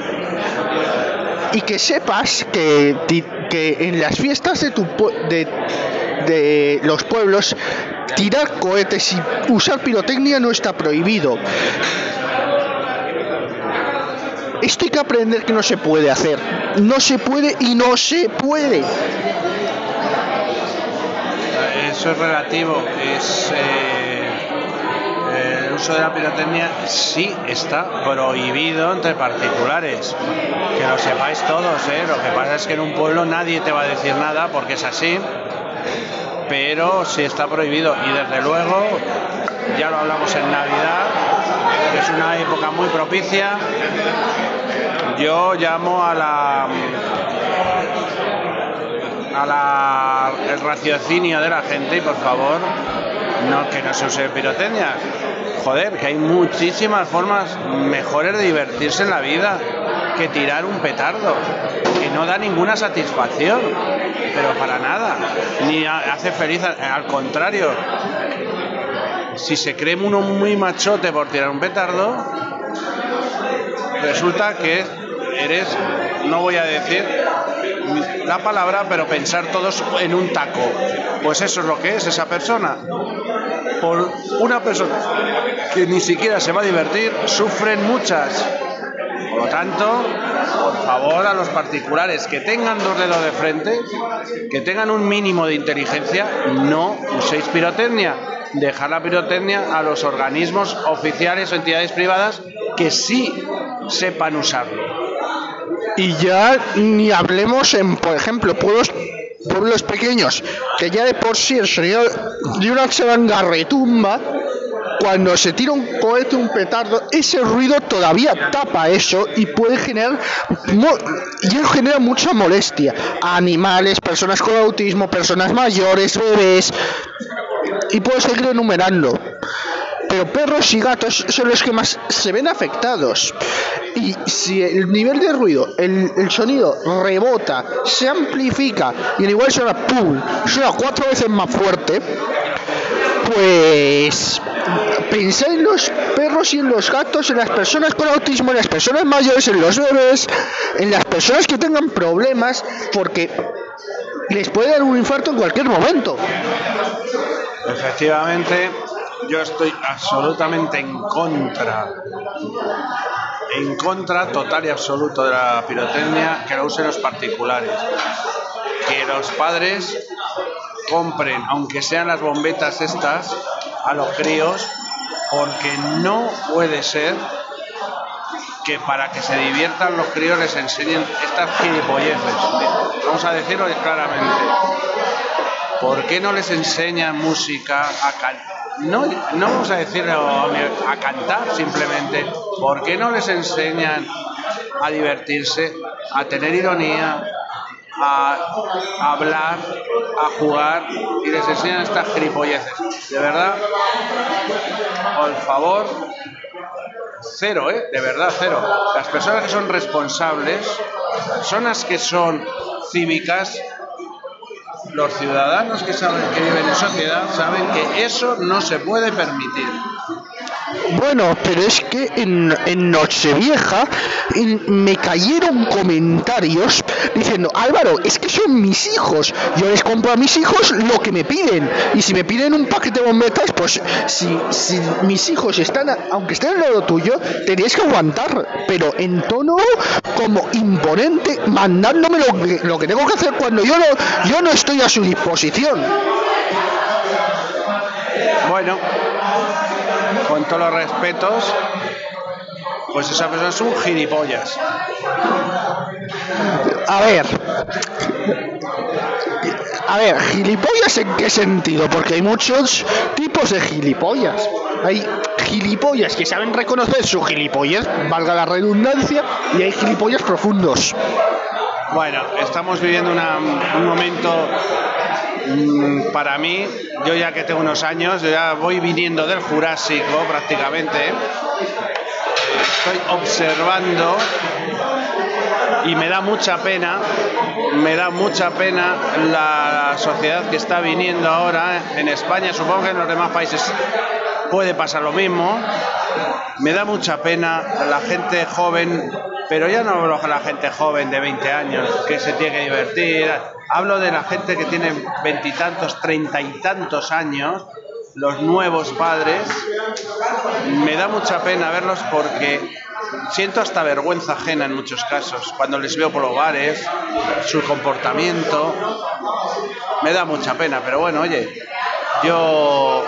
Y 1.53 1.63
que 1.63 1.79
sepas 1.79 2.47
que, 2.53 2.97
que 3.51 3.77
en 3.81 4.01
las 4.01 4.17
fiestas 4.17 4.61
de, 4.61 4.71
tu, 4.71 4.87
de, 5.29 5.49
de 6.27 6.81
los 6.85 7.03
pueblos 7.05 7.57
tirar 8.15 8.59
cohetes 8.59 9.13
y 9.13 9.53
usar 9.53 9.81
pirotecnia 9.81 10.41
no 10.41 10.51
está 10.51 10.73
prohibido. 10.73 11.39
Esto 14.63 14.85
hay 14.85 14.91
que 14.91 14.99
aprender 14.99 15.45
que 15.45 15.53
no 15.53 15.63
se 15.63 15.77
puede 15.77 16.11
hacer. 16.11 16.39
No 16.81 17.01
se 17.01 17.19
puede 17.19 17.57
y 17.61 17.75
no 17.75 17.97
se 17.97 18.29
puede. 18.29 18.83
Eso 21.91 22.13
es 22.13 22.19
relativo. 22.19 22.83
Eh, 23.03 24.29
el 25.67 25.73
uso 25.73 25.95
de 25.95 26.01
la 26.01 26.15
pirotecnia 26.15 26.69
sí 26.87 27.35
está 27.49 28.05
prohibido 28.05 28.93
entre 28.93 29.15
particulares. 29.15 30.15
Que 30.77 30.87
lo 30.87 30.99
sepáis 30.99 31.41
todos. 31.47 31.89
¿eh? 31.89 32.05
Lo 32.07 32.23
que 32.23 32.29
pasa 32.35 32.57
es 32.57 32.67
que 32.67 32.75
en 32.75 32.81
un 32.81 32.93
pueblo 32.93 33.25
nadie 33.25 33.61
te 33.61 33.73
va 33.73 33.83
a 33.83 33.87
decir 33.87 34.15
nada 34.15 34.49
porque 34.49 34.75
es 34.75 34.85
así 34.85 35.19
pero 36.51 37.05
sí 37.05 37.23
está 37.23 37.47
prohibido 37.47 37.95
y 38.05 38.13
desde 38.13 38.43
luego 38.43 38.89
ya 39.79 39.89
lo 39.89 39.99
hablamos 39.99 40.35
en 40.35 40.51
Navidad, 40.51 41.07
es 41.97 42.11
una 42.11 42.39
época 42.39 42.73
muy 42.73 42.89
propicia. 42.89 43.57
Yo 45.17 45.55
llamo 45.55 46.05
a 46.05 46.13
la 46.13 46.67
a 49.33 49.47
la 49.47 50.33
el 50.53 50.61
raciocinio 50.61 51.41
de 51.41 51.51
la 51.51 51.63
gente 51.63 51.99
y 51.99 52.01
por 52.01 52.17
favor 52.17 52.59
no 53.49 53.71
que 53.71 53.81
no 53.83 53.95
se 53.95 54.07
use 54.07 54.29
pirotecnia. 54.31 54.97
Joder, 55.63 55.99
que 55.99 56.07
hay 56.07 56.17
muchísimas 56.17 57.09
formas 57.09 57.57
mejores 57.69 58.37
de 58.37 58.43
divertirse 58.43 59.05
en 59.05 59.11
la 59.11 59.21
vida 59.21 59.61
que 60.17 60.29
tirar 60.29 60.65
un 60.65 60.79
petardo, 60.79 61.35
que 61.99 62.11
no 62.11 62.27
da 62.27 62.39
ninguna 62.39 62.77
satisfacción, 62.77 63.61
pero 64.35 64.55
para 64.59 64.79
nada, 64.79 65.17
ni 65.67 65.87
hace 65.87 66.33
feliz, 66.33 66.63
al 66.63 67.07
contrario. 67.07 67.71
Si 69.37 69.57
se 69.57 69.77
cree 69.77 69.97
uno 69.97 70.21
muy 70.21 70.57
machote 70.57 71.13
por 71.13 71.29
tirar 71.29 71.51
un 71.51 71.61
petardo, 71.61 72.17
resulta 74.03 74.57
que 74.57 74.85
eres, 75.39 75.67
no 76.27 76.41
voy 76.41 76.57
a 76.57 76.65
decir 76.65 77.05
la 78.27 78.39
palabra, 78.39 78.87
pero 78.89 79.07
pensar 79.07 79.47
todos 79.47 79.83
en 80.01 80.15
un 80.15 80.33
taco. 80.33 80.61
Pues 81.23 81.41
eso 81.41 81.61
es 81.61 81.67
lo 81.67 81.81
que 81.81 81.97
es 81.97 82.07
esa 82.07 82.27
persona. 82.27 82.77
Por 83.81 84.13
una 84.41 84.61
persona 84.61 84.95
que 85.75 85.87
ni 85.87 86.01
siquiera 86.01 86.41
se 86.41 86.53
va 86.53 86.61
a 86.61 86.65
divertir, 86.65 87.13
sufren 87.27 87.87
muchas 87.87 88.47
por 89.31 89.45
lo 89.45 89.49
tanto, 89.49 90.03
por 90.63 90.85
favor 90.85 91.27
a 91.27 91.35
los 91.35 91.49
particulares 91.49 92.27
que 92.27 92.41
tengan 92.41 92.79
dos 92.79 92.99
dedos 92.99 93.23
de 93.23 93.31
frente, 93.33 93.79
que 94.51 94.61
tengan 94.61 94.91
un 94.91 95.07
mínimo 95.09 95.47
de 95.47 95.55
inteligencia, 95.55 96.27
no 96.55 96.99
uséis 97.17 97.45
pirotecnia. 97.53 98.15
Dejar 98.53 98.91
la 98.91 99.01
pirotecnia 99.01 99.79
a 99.79 99.83
los 99.83 100.03
organismos 100.03 100.77
oficiales 100.89 101.53
o 101.53 101.55
entidades 101.55 101.93
privadas 101.93 102.43
que 102.77 102.91
sí 102.91 103.33
sepan 103.89 104.35
usarlo. 104.35 104.83
Y 105.97 106.15
ya 106.15 106.59
ni 106.75 107.13
hablemos 107.13 107.75
en, 107.75 107.97
por 107.97 108.17
ejemplo, 108.17 108.55
pueblos, 108.55 108.93
pueblos 109.49 109.85
pequeños, 109.85 110.43
que 110.79 110.91
ya 110.91 111.05
de 111.05 111.15
por 111.15 111.37
sí 111.37 111.59
el 111.59 111.69
sonido 111.69 112.03
de 112.59 112.71
una 112.73 113.43
retumba 113.43 114.21
cuando 115.01 115.37
se 115.37 115.55
tira 115.55 115.73
un 115.73 115.99
cohete, 115.99 116.37
un 116.37 116.51
petardo, 116.51 117.03
ese 117.11 117.41
ruido 117.41 117.81
todavía 117.81 118.51
tapa 118.51 118.91
eso 118.91 119.27
y 119.35 119.47
puede 119.47 119.79
generar 119.79 120.19
y 121.43 121.69
genera 121.73 121.99
mucha 121.99 122.33
molestia 122.33 122.95
animales, 123.23 124.01
personas 124.01 124.43
con 124.43 124.55
autismo, 124.57 125.11
personas 125.11 125.53
mayores, 125.53 126.19
bebés 126.19 126.73
y 127.91 128.01
puedo 128.01 128.21
seguir 128.21 128.47
enumerando. 128.47 129.19
Pero 130.09 130.27
perros 130.33 130.75
y 130.75 130.81
gatos 130.81 131.25
son 131.29 131.49
los 131.49 131.63
que 131.63 131.73
más 131.73 131.99
se 132.09 132.33
ven 132.33 132.49
afectados. 132.49 133.33
Y 133.95 134.15
si 134.27 134.61
el 134.61 134.91
nivel 134.91 135.21
de 135.21 135.33
ruido, 135.33 135.69
el, 135.79 136.31
sonido 136.31 136.77
rebota, 137.03 137.65
se 137.85 138.09
amplifica 138.09 138.93
y 139.19 139.25
en 139.25 139.31
igual 139.31 139.53
suena 139.53 139.87
pum, 139.87 140.21
suena 140.47 140.73
cuatro 140.73 141.07
veces 141.09 141.29
más 141.29 141.49
fuerte, 141.49 142.03
pues 143.33 144.43
pensar 145.11 145.51
en 145.51 145.65
los 145.65 145.91
perros 146.17 146.55
y 146.55 146.59
en 146.59 146.69
los 146.69 146.91
gatos, 146.91 147.31
en 147.31 147.39
las 147.39 147.51
personas 147.51 147.95
con 147.95 148.09
autismo, 148.09 148.51
en 148.51 148.59
las 148.59 148.69
personas 148.69 149.05
mayores, 149.05 149.47
en 149.49 149.61
los 149.61 149.79
bebés, 149.79 150.27
en 150.79 150.91
las 150.91 151.05
personas 151.05 151.47
que 151.47 151.59
tengan 151.59 151.91
problemas, 151.91 152.65
porque 152.93 153.31
les 154.31 154.49
puede 154.49 154.71
dar 154.71 154.83
un 154.83 154.97
infarto 154.97 155.33
en 155.33 155.39
cualquier 155.39 155.67
momento. 155.67 156.17
Efectivamente, 157.67 158.71
yo 159.29 159.41
estoy 159.41 159.73
absolutamente 159.87 160.79
en 160.79 160.99
contra, 161.03 161.93
en 163.57 163.77
contra 163.77 164.33
total 164.33 164.65
y 164.65 164.71
absoluto 164.71 165.25
de 165.25 165.31
la 165.31 165.65
pirotecnia 165.67 166.45
que 166.47 166.57
lo 166.57 166.67
usen 166.67 166.87
los 166.87 166.99
particulares. 166.99 167.71
Que 168.89 169.05
los 169.07 169.31
padres 169.33 170.09
compren, 170.89 171.43
aunque 171.49 171.83
sean 171.83 172.09
las 172.09 172.21
bombetas 172.21 172.81
estas, 172.81 173.37
a 173.85 173.95
los 173.95 174.09
críos 174.17 174.67
porque 175.31 175.73
no 176.03 176.29
puede 176.53 176.83
ser 176.83 177.15
que 178.65 178.79
para 178.81 179.11
que 179.11 179.23
se 179.23 179.37
diviertan 179.37 179.97
los 179.97 180.07
críos 180.09 180.39
les 180.39 180.55
enseñen 180.57 181.05
estas 181.25 181.51
gilipolleces. 181.59 182.35
Vamos 183.07 183.25
a 183.25 183.33
decirlo 183.33 183.67
claramente. 183.83 184.43
¿Por 185.81 186.05
qué 186.07 186.21
no 186.21 186.33
les 186.33 186.51
enseñan 186.51 187.17
música 187.17 187.89
a 187.89 188.13
cantar? 188.13 188.61
No, 188.81 189.07
no 189.07 189.47
vamos 189.47 189.71
a 189.71 189.77
decirlo 189.77 190.51
a 190.87 190.97
cantar 190.97 191.55
simplemente. 191.55 192.27
¿Por 192.61 192.83
qué 192.83 192.97
no 192.97 193.11
les 193.11 193.29
enseñan 193.29 194.07
a 194.83 194.91
divertirse, 194.91 195.73
a 196.15 196.25
tener 196.25 196.55
ironía, 196.55 197.23
a, 198.03 199.13
hablar, 199.13 199.59
a 200.19 200.39
jugar 200.39 200.89
y 201.25 201.31
les 201.31 201.47
enseñan 201.49 201.83
estas 201.83 202.13
gilipolleces. 202.15 203.11
De 203.11 203.19
verdad, 203.19 203.55
por 205.19 205.35
favor, 205.43 205.87
cero, 207.37 207.71
¿eh? 207.71 207.89
De 207.93 208.01
verdad, 208.01 208.33
cero. 208.39 208.63
Las 208.95 209.09
personas 209.09 209.45
que 209.45 209.51
son 209.51 209.69
responsables, 209.69 210.67
personas 211.37 211.85
que 211.85 211.99
son 211.99 212.45
cívicas, 212.91 213.61
los 214.93 215.13
ciudadanos 215.15 215.83
que 215.83 215.93
saben 215.93 216.23
que 216.35 216.41
viven 216.41 216.69
en 216.69 216.75
sociedad 216.75 217.23
saben 217.33 217.67
que 217.71 218.05
eso 218.05 218.37
no 218.37 218.61
se 218.61 218.79
puede 218.79 219.13
permitir. 219.13 219.69
Bueno, 220.97 221.37
pero 221.43 221.63
es 221.63 221.81
que 221.81 222.11
en, 222.17 222.55
en 222.67 222.91
Nochevieja 222.91 223.87
me 224.67 224.97
cayeron 224.97 225.67
comentarios 225.67 226.83
diciendo, 227.15 227.51
Álvaro, 227.55 227.99
es 228.03 228.19
que 228.19 228.29
son 228.29 228.61
mis 228.61 228.95
hijos. 228.95 229.33
Yo 229.57 229.69
les 229.69 229.83
compro 229.83 230.13
a 230.13 230.17
mis 230.17 230.37
hijos 230.37 230.73
lo 230.73 230.99
que 231.01 231.13
me 231.13 231.25
piden. 231.25 231.71
Y 231.95 232.03
si 232.03 232.15
me 232.15 232.25
piden 232.25 232.55
un 232.55 232.67
paquete 232.67 233.01
de 233.01 233.07
bombetas, 233.07 233.53
pues 233.55 233.81
si, 234.07 234.39
si 234.51 234.81
mis 235.03 235.29
hijos 235.31 235.59
están, 235.59 235.89
aunque 236.11 236.35
estén 236.35 236.55
al 236.55 236.61
lado 236.61 236.83
tuyo, 236.83 237.19
tenéis 237.47 237.77
que 237.77 237.83
aguantar. 237.83 238.65
Pero 238.67 238.93
en 238.99 239.23
tono 239.23 239.57
como 240.17 240.49
imponente, 240.53 241.39
mandándome 241.47 242.19
lo 242.19 242.41
que, 242.41 242.61
lo 242.65 242.79
que 242.79 242.87
tengo 242.87 243.07
que 243.07 243.15
hacer 243.15 243.33
cuando 243.35 243.63
yo 243.65 243.79
no, 243.79 243.87
yo 244.29 244.43
no 244.43 244.51
estoy 244.51 244.81
a 244.81 244.89
su 244.89 245.03
disposición. 245.03 245.81
Bueno, 248.49 248.79
con 250.31 250.45
todos 250.45 250.61
los 250.61 250.73
respetos, 250.73 251.53
pues 252.93 253.11
esa 253.11 253.29
persona 253.29 253.49
es 253.51 253.61
un 253.61 253.75
gilipollas. 253.75 254.59
A 256.87 257.01
ver. 257.01 257.27
A 259.89 259.99
ver, 259.99 260.21
gilipollas 260.21 260.99
en 260.99 261.17
qué 261.17 261.29
sentido? 261.29 261.91
Porque 261.91 262.15
hay 262.15 262.23
muchos 262.23 262.87
tipos 263.17 263.51
de 263.51 263.61
gilipollas. 263.61 264.49
Hay 264.85 265.05
gilipollas 265.45 266.15
que 266.15 266.25
saben 266.25 266.55
reconocer 266.55 267.05
su 267.05 267.21
gilipollas, 267.23 267.89
valga 268.09 268.35
la 268.35 268.47
redundancia, 268.47 269.25
y 269.59 269.63
hay 269.63 269.73
gilipollas 269.73 270.23
profundos. 270.23 270.95
Bueno, 271.93 272.23
estamos 272.41 272.81
viviendo 272.81 273.11
un 273.11 273.85
momento 273.85 274.49
para 276.13 276.39
mí, 276.39 276.67
yo 277.05 277.15
ya 277.15 277.33
que 277.33 277.45
tengo 277.45 277.61
unos 277.61 277.83
años, 277.83 278.23
ya 278.23 278.55
voy 278.55 278.81
viniendo 278.81 279.27
del 279.27 279.41
Jurásico 279.41 280.25
prácticamente, 280.29 281.13
estoy 282.61 283.01
observando 283.11 284.17
y 285.85 285.95
me 285.95 286.09
da 286.09 286.21
mucha 286.21 286.59
pena, 286.59 286.99
me 287.75 287.97
da 287.97 288.11
mucha 288.11 288.51
pena 288.51 288.97
la 289.31 289.95
sociedad 289.97 290.51
que 290.51 290.57
está 290.57 290.81
viniendo 290.81 291.29
ahora 291.29 291.83
en 291.97 292.09
España, 292.09 292.53
supongo 292.53 292.83
que 292.83 292.91
en 292.91 292.99
los 292.99 293.09
demás 293.09 293.31
países 293.31 293.73
puede 294.51 294.75
pasar 294.75 295.03
lo 295.03 295.13
mismo. 295.13 295.61
Me 296.59 296.73
da 296.73 296.85
mucha 296.85 297.23
pena 297.23 297.63
la 297.89 298.01
gente 298.01 298.45
joven, 298.47 299.11
pero 299.49 299.69
ya 299.69 299.83
no 299.83 299.91
hablo 299.91 300.19
de 300.19 300.29
la 300.29 300.41
gente 300.41 300.71
joven 300.71 301.11
de 301.11 301.21
20 301.21 301.53
años 301.53 301.89
que 302.07 302.19
se 302.19 302.33
tiene 302.35 302.59
que 302.59 302.65
divertir, 302.65 303.31
hablo 303.69 303.99
de 303.99 304.13
la 304.13 304.25
gente 304.25 304.57
que 304.57 304.67
tiene 304.67 304.93
veintitantos, 305.25 306.01
treinta 306.01 306.41
y 306.41 306.61
tantos 306.61 307.13
años, 307.13 307.67
los 308.15 308.43
nuevos 308.43 308.93
padres. 308.93 309.43
Me 310.85 310.97
da 310.97 311.09
mucha 311.09 311.43
pena 311.43 311.71
verlos 311.71 311.99
porque 312.11 312.61
siento 313.31 313.61
hasta 313.61 313.83
vergüenza 313.83 314.33
ajena 314.33 314.67
en 314.67 314.75
muchos 314.75 315.05
casos, 315.05 315.53
cuando 315.57 315.79
les 315.79 315.97
veo 315.97 316.11
por 316.11 316.23
los 316.23 316.35
bares, 316.35 316.85
su 317.47 317.63
comportamiento, 317.63 318.75
me 320.03 320.13
da 320.13 320.25
mucha 320.25 320.55
pena, 320.55 320.83
pero 320.85 321.01
bueno, 321.01 321.23
oye, 321.23 321.63
yo 322.23 323.05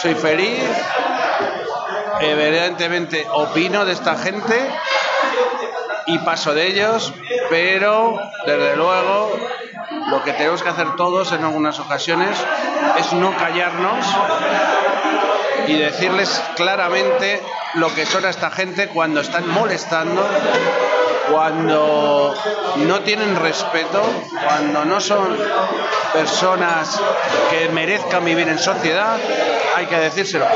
soy 0.00 0.14
feliz, 0.14 0.62
evidentemente 2.20 3.26
opino 3.32 3.84
de 3.84 3.92
esta 3.92 4.16
gente 4.16 4.70
y 6.06 6.18
paso 6.18 6.54
de 6.54 6.66
ellos, 6.66 7.12
pero 7.50 8.18
desde 8.46 8.76
luego 8.76 9.32
lo 10.08 10.22
que 10.22 10.32
tenemos 10.32 10.62
que 10.62 10.68
hacer 10.68 10.96
todos 10.96 11.32
en 11.32 11.44
algunas 11.44 11.78
ocasiones 11.80 12.36
es 12.98 13.12
no 13.14 13.36
callarnos 13.36 14.06
y 15.66 15.76
decirles 15.76 16.42
claramente 16.56 17.42
lo 17.74 17.92
que 17.94 18.06
son 18.06 18.24
a 18.24 18.30
esta 18.30 18.50
gente 18.50 18.88
cuando 18.88 19.20
están 19.20 19.48
molestando, 19.48 20.26
cuando 21.30 22.34
no 22.76 23.00
tienen 23.00 23.36
respeto, 23.36 24.02
cuando 24.44 24.84
no 24.84 25.00
son 25.00 25.36
personas 26.12 27.00
que 27.50 27.68
merezcan 27.68 28.24
vivir 28.24 28.48
en 28.48 28.58
sociedad, 28.58 29.18
hay 29.76 29.86
que 29.86 29.98
decírselo. 29.98 30.46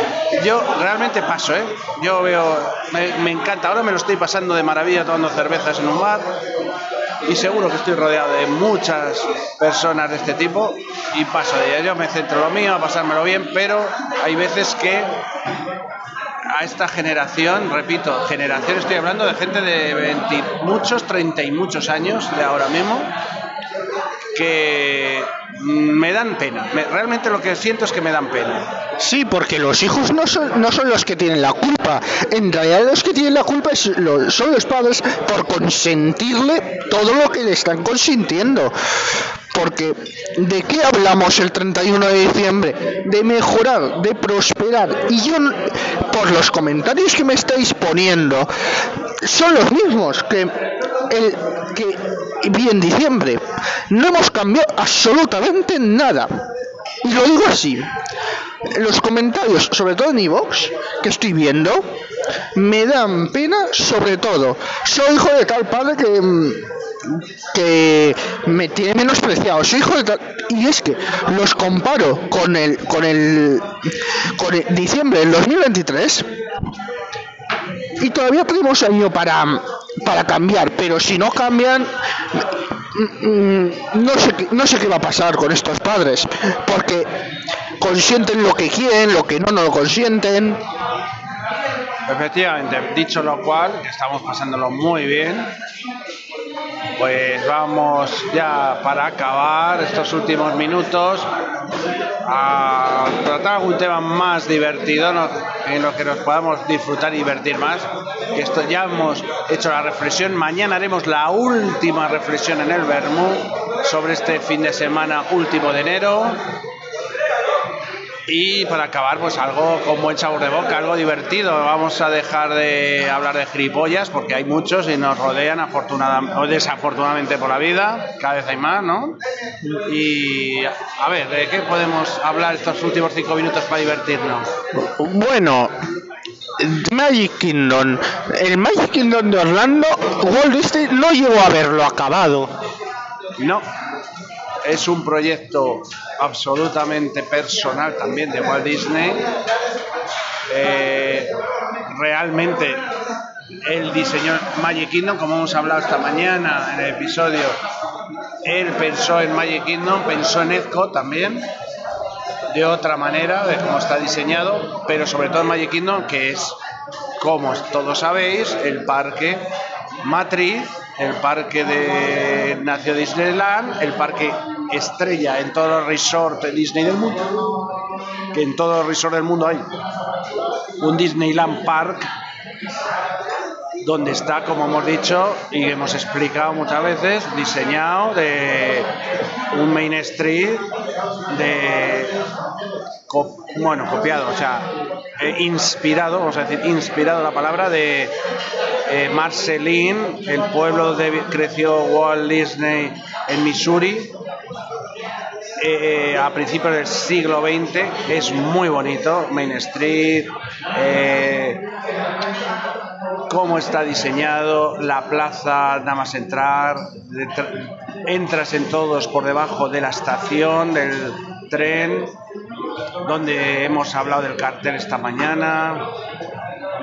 Yo 0.45 0.63
realmente 0.81 1.23
paso, 1.23 1.55
¿eh? 1.55 1.65
Yo 2.03 2.23
veo, 2.23 2.59
me, 2.93 3.31
encanta, 3.31 3.69
ahora 3.69 3.83
me 3.83 3.91
lo 3.91 3.97
estoy 3.97 4.17
pasando 4.17 4.55
de 4.55 4.63
maravilla 4.63 5.05
tomando 5.05 5.29
cervezas 5.31 5.79
en 5.81 5.89
un 5.89 6.01
bar, 6.01 6.21
y 7.29 7.35
seguro 7.35 7.69
que 7.69 7.77
estoy 7.77 7.95
rodeado 7.95 8.33
de 8.35 8.47
muchas 8.47 9.21
personas 9.59 10.11
de 10.11 10.17
este 10.17 10.35
tipo 10.35 10.75
y 11.15 11.25
paso 11.25 11.57
de 11.57 11.71
ellas. 11.71 11.85
Yo 11.85 11.95
me 11.97 12.07
centro 12.09 12.39
en 12.39 12.45
lo 12.45 12.51
mío, 12.51 12.75
a 12.75 12.79
pasármelo 12.79 13.25
bien, 13.25 13.51
pero 13.53 13.85
hay 14.25 14.37
veces 14.37 14.75
que 14.77 15.03
a 16.45 16.65
esta 16.65 16.89
generación, 16.89 17.71
repito, 17.71 18.25
generación 18.27 18.79
estoy 18.79 18.97
hablando 18.97 19.27
de 19.27 19.35
gente 19.35 19.61
de 19.61 19.95
20 19.95 20.43
muchos, 20.63 21.05
30 21.07 21.43
y 21.43 21.51
muchos 21.51 21.89
años 21.89 22.29
de 22.37 22.43
ahora 22.43 22.69
mismo, 22.69 23.03
que 24.37 25.23
me 25.61 26.13
dan 26.13 26.39
pena. 26.39 26.69
realmente 26.91 27.31
lo 27.31 27.41
que 27.41 27.57
siento 27.57 27.85
es 27.85 27.93
que 27.93 28.01
me 28.01 28.13
dan 28.13 28.31
pena. 28.31 28.89
Sí, 28.99 29.25
porque 29.25 29.59
los 29.59 29.83
hijos 29.83 30.13
no 30.13 30.27
son, 30.27 30.61
no 30.61 30.71
son 30.71 30.89
los 30.89 31.05
que 31.05 31.17
tienen 31.17 31.43
la 31.43 31.53
culpa. 31.53 32.01
En 32.31 32.53
realidad 32.53 32.83
los 32.85 33.03
que 33.03 33.13
tienen 33.13 33.35
la 33.35 33.45
culpa 33.45 33.71
es 33.71 33.81
son 33.81 34.53
los 34.53 34.67
padres 34.67 35.03
por 35.27 35.47
consentirle 35.47 36.81
todo 36.91 37.15
lo 37.15 37.31
que 37.31 37.45
le 37.45 37.53
están 37.53 37.83
consintiendo. 37.83 38.73
Porque 39.55 39.95
¿de 40.37 40.63
qué 40.63 40.83
hablamos 40.83 41.39
el 41.41 41.53
31 41.53 42.07
de 42.07 42.29
diciembre? 42.29 43.05
De 43.07 43.25
mejorar, 43.25 44.03
de 44.03 44.15
prosperar. 44.15 45.07
Y 45.09 45.21
yo, 45.23 45.37
por 46.13 46.31
los 46.31 46.51
comentarios 46.51 47.15
que 47.15 47.25
me 47.25 47.35
estáis 47.35 47.75
poniendo, 47.75 48.49
son 49.23 49.55
los 49.55 49.73
mismos 49.73 50.23
que 50.25 50.43
el 50.43 51.37
que 51.75 51.97
vi 52.51 52.69
en 52.69 52.81
diciembre. 52.81 53.39
No 53.91 54.09
hemos 54.09 54.31
cambiado 54.31 54.75
absolutamente 54.77 55.79
nada. 55.79 56.29
Y 57.05 57.13
lo 57.13 57.25
digo 57.25 57.45
así. 57.49 57.81
Los 58.79 59.01
comentarios, 59.01 59.69
sobre 59.73 59.95
todo 59.95 60.11
en 60.11 60.19
Evox, 60.19 60.71
que 61.03 61.09
estoy 61.09 61.33
viendo, 61.33 61.71
me 62.57 62.87
dan 62.87 63.31
pena 63.33 63.57
sobre 63.73 64.17
todo. 64.17 64.57
Soy 64.85 65.15
hijo 65.15 65.33
de 65.33 65.45
tal 65.45 65.69
padre 65.69 65.97
que 65.97 66.21
mm, 66.21 66.53
que 67.55 68.17
me 68.47 68.69
tiene 68.69 68.95
menospreciado. 68.95 69.63
Soy 69.65 69.81
hijo 69.81 69.97
de 69.97 70.05
tal... 70.05 70.21
Y 70.51 70.67
es 70.67 70.83
que 70.83 70.97
los 71.37 71.55
comparo 71.55 72.29
con 72.31 72.57
el 72.57 72.79
con 72.79 73.05
el 73.05 73.61
con 74.37 74.55
el 74.55 74.75
diciembre 74.75 75.21
del 75.21 75.33
2023 75.33 76.25
y 78.01 78.11
todavía 78.11 78.45
tenemos 78.45 78.83
año 78.83 79.11
para 79.11 79.45
para 80.05 80.25
cambiar, 80.25 80.71
pero 80.73 81.01
si 81.01 81.19
no 81.19 81.31
cambian 81.31 81.83
mm, 83.23 83.69
no 83.95 84.15
sé 84.15 84.49
no 84.53 84.67
sé 84.67 84.79
qué 84.79 84.89
va 84.89 84.97
a 84.97 85.01
pasar 85.01 85.37
con 85.37 85.53
estos 85.53 85.81
padres, 85.81 86.27
porque 86.67 87.07
consienten 87.79 88.43
lo 88.43 88.55
que 88.55 88.69
quieren, 88.69 89.13
lo 89.13 89.27
que 89.27 89.41
no 89.41 89.53
no 89.53 89.63
lo 89.63 89.71
consienten. 89.71 90.57
Efectivamente, 92.11 92.95
dicho 92.95 93.23
lo 93.23 93.43
cual, 93.43 93.83
estamos 93.85 94.23
pasándolo 94.23 94.71
muy 94.71 95.05
bien, 95.05 95.47
pues 96.99 97.47
vamos 97.47 98.11
ya 98.35 98.81
para 98.83 99.07
acabar 99.07 99.83
estos 99.83 100.13
últimos 100.13 100.55
minutos 100.55 101.27
a 102.27 103.07
tratar 103.25 103.55
algún 103.55 103.79
tema 103.79 104.01
más 104.01 104.47
divertido 104.49 105.13
en 105.67 105.83
lo 105.83 105.95
que 105.97 106.05
nos 106.05 106.19
podamos 106.19 106.67
disfrutar 106.67 107.15
y 107.15 107.19
divertir 107.19 107.59
más. 107.59 107.81
Que 108.35 108.43
esto 108.43 108.69
ya 108.69 108.85
hemos 108.85 109.25
hecho 109.49 109.71
la 109.71 109.83
reflexión. 109.83 110.35
Mañana 110.35 110.77
haremos 110.77 111.07
la 111.07 111.31
última 111.31 112.09
reflexión 112.09 112.61
en 112.61 112.71
el 112.71 112.83
Bermú 112.83 113.29
sobre 113.85 114.13
este 114.13 114.41
fin 114.41 114.63
de 114.63 114.73
semana 114.73 115.25
último 115.31 115.73
de 115.73 115.81
enero. 115.81 116.25
Y 118.31 118.67
para 118.67 118.85
acabar, 118.85 119.19
pues 119.19 119.39
algo 119.39 119.81
con 119.87 120.03
buen 120.03 120.19
sabor 120.19 120.41
de 120.41 120.51
boca, 120.51 120.77
algo 120.77 120.97
divertido. 120.97 121.51
Vamos 121.51 122.01
a 122.03 122.11
dejar 122.11 122.53
de 122.53 123.09
hablar 123.11 123.37
de 123.37 123.47
gilipollas 123.47 124.11
porque 124.11 124.35
hay 124.35 124.45
muchos 124.45 124.87
y 124.89 124.99
nos 124.99 125.19
rodean 125.19 125.61
afortunadamente 125.61 126.37
o 126.37 126.47
desafortunadamente 126.47 127.39
por 127.39 127.49
la 127.49 127.59
vida. 127.59 128.17
Cada 128.21 128.35
vez 128.35 128.47
hay 128.47 128.59
más, 128.59 128.83
¿no? 128.83 129.17
Y 129.91 130.63
a 130.65 131.09
ver, 131.09 131.29
¿de 131.31 131.49
qué 131.49 131.61
podemos 131.61 132.21
hablar 132.23 132.55
estos 132.55 132.83
últimos 132.83 133.13
cinco 133.15 133.35
minutos 133.35 133.65
para 133.65 133.81
divertirnos? 133.81 134.47
Bueno, 134.99 135.71
Magic 136.93 137.39
Kingdom. 137.39 137.99
El 138.41 138.59
Magic 138.59 138.91
Kingdom 138.91 139.31
de 139.31 139.39
Orlando, 139.39 139.89
Walt 140.23 140.55
Disney 140.55 140.89
no 140.91 141.13
llegó 141.13 141.41
a 141.41 141.49
verlo 141.49 141.85
acabado. 141.85 142.49
No, 143.39 143.63
es 144.69 144.89
un 144.89 145.05
proyecto 145.05 145.83
absolutamente 146.21 147.23
personal 147.23 147.97
también 147.97 148.31
de 148.31 148.41
Walt 148.41 148.65
Disney. 148.65 149.13
Eh, 150.55 151.31
realmente 151.99 152.75
el 153.71 153.93
diseño 153.93 154.39
Magic 154.63 154.91
Kingdom, 154.91 155.17
como 155.17 155.37
hemos 155.37 155.55
hablado 155.55 155.81
esta 155.81 155.99
mañana 155.99 156.75
en 156.75 156.81
el 156.81 156.91
episodio, 156.95 157.41
él 158.45 158.69
pensó 158.79 159.21
en 159.21 159.35
Magic 159.35 159.65
Kingdom, 159.65 160.03
pensó 160.03 160.43
en 160.43 160.53
Ezco 160.53 160.91
también, 160.91 161.43
de 162.55 162.65
otra 162.65 162.97
manera, 162.97 163.47
de 163.47 163.57
cómo 163.57 163.79
está 163.79 163.99
diseñado, 163.99 164.85
pero 164.87 165.07
sobre 165.07 165.29
todo 165.29 165.43
en 165.43 165.49
Magic 165.49 165.71
Kingdom, 165.71 166.07
que 166.07 166.31
es, 166.31 166.55
como 167.21 167.53
todos 167.73 167.99
sabéis, 167.99 168.57
el 168.65 168.85
parque 168.85 169.39
matriz, 170.05 170.63
el 170.99 171.15
parque 171.15 171.65
de 171.65 172.59
Nacio 172.63 172.95
Disneyland, 172.95 173.83
el 173.83 173.93
parque 173.95 174.33
estrella 174.73 175.41
en 175.41 175.53
todos 175.53 175.71
los 175.71 175.87
resorts 175.87 176.55
Disney 176.55 176.85
del 176.85 176.97
mundo, 176.97 177.71
que 178.35 178.43
en 178.43 178.57
todos 178.57 178.79
los 178.79 178.87
resorts 178.87 179.17
del 179.17 179.25
mundo 179.25 179.47
hay 179.47 179.61
un 180.81 180.97
Disneyland 180.97 181.65
Park 181.65 182.07
donde 183.89 184.11
está, 184.11 184.45
como 184.45 184.67
hemos 184.67 184.85
dicho 184.85 185.35
y 185.51 185.65
hemos 185.65 185.95
explicado 185.95 186.53
muchas 186.53 186.83
veces, 186.83 187.37
diseñado 187.37 188.13
de 188.13 188.83
un 189.59 189.73
Main 189.73 189.95
Street 189.95 190.59
de 191.39 192.07
bueno, 193.57 193.89
copiado, 193.91 194.29
o 194.29 194.37
sea, 194.37 194.61
eh, 195.23 195.37
inspirado, 195.39 196.19
vamos 196.19 196.37
a 196.37 196.45
decir, 196.45 196.67
inspirado 196.67 197.23
la 197.23 197.31
palabra 197.31 197.71
de 197.71 198.11
eh, 198.91 199.09
Marceline, 199.11 200.19
el 200.27 200.43
pueblo 200.53 200.93
donde 200.93 201.23
creció 201.31 201.85
Walt 201.85 202.29
Disney 202.29 202.93
en 203.29 203.43
Missouri, 203.43 204.13
eh, 205.63 206.19
a 206.21 206.29
principios 206.35 206.75
del 206.75 206.87
siglo 206.87 207.41
XX. 207.41 208.11
Es 208.11 208.33
muy 208.33 208.69
bonito, 208.69 209.29
Main 209.31 209.53
Street, 209.53 210.27
cómo 213.29 213.59
está 213.59 213.83
diseñado, 213.83 214.79
la 214.81 215.09
plaza, 215.09 215.79
nada 215.81 215.95
más 215.95 216.15
entrar, 216.15 216.77
entras 218.07 218.55
en 218.55 218.69
todos 218.71 219.09
por 219.09 219.25
debajo 219.25 219.69
de 219.69 219.81
la 219.81 219.91
estación, 219.91 220.75
del 220.75 221.13
tren, 221.51 222.07
donde 223.07 223.65
hemos 223.65 223.95
hablado 223.95 224.23
del 224.23 224.37
cartel 224.37 224.75
esta 224.75 224.99
mañana. 224.99 225.89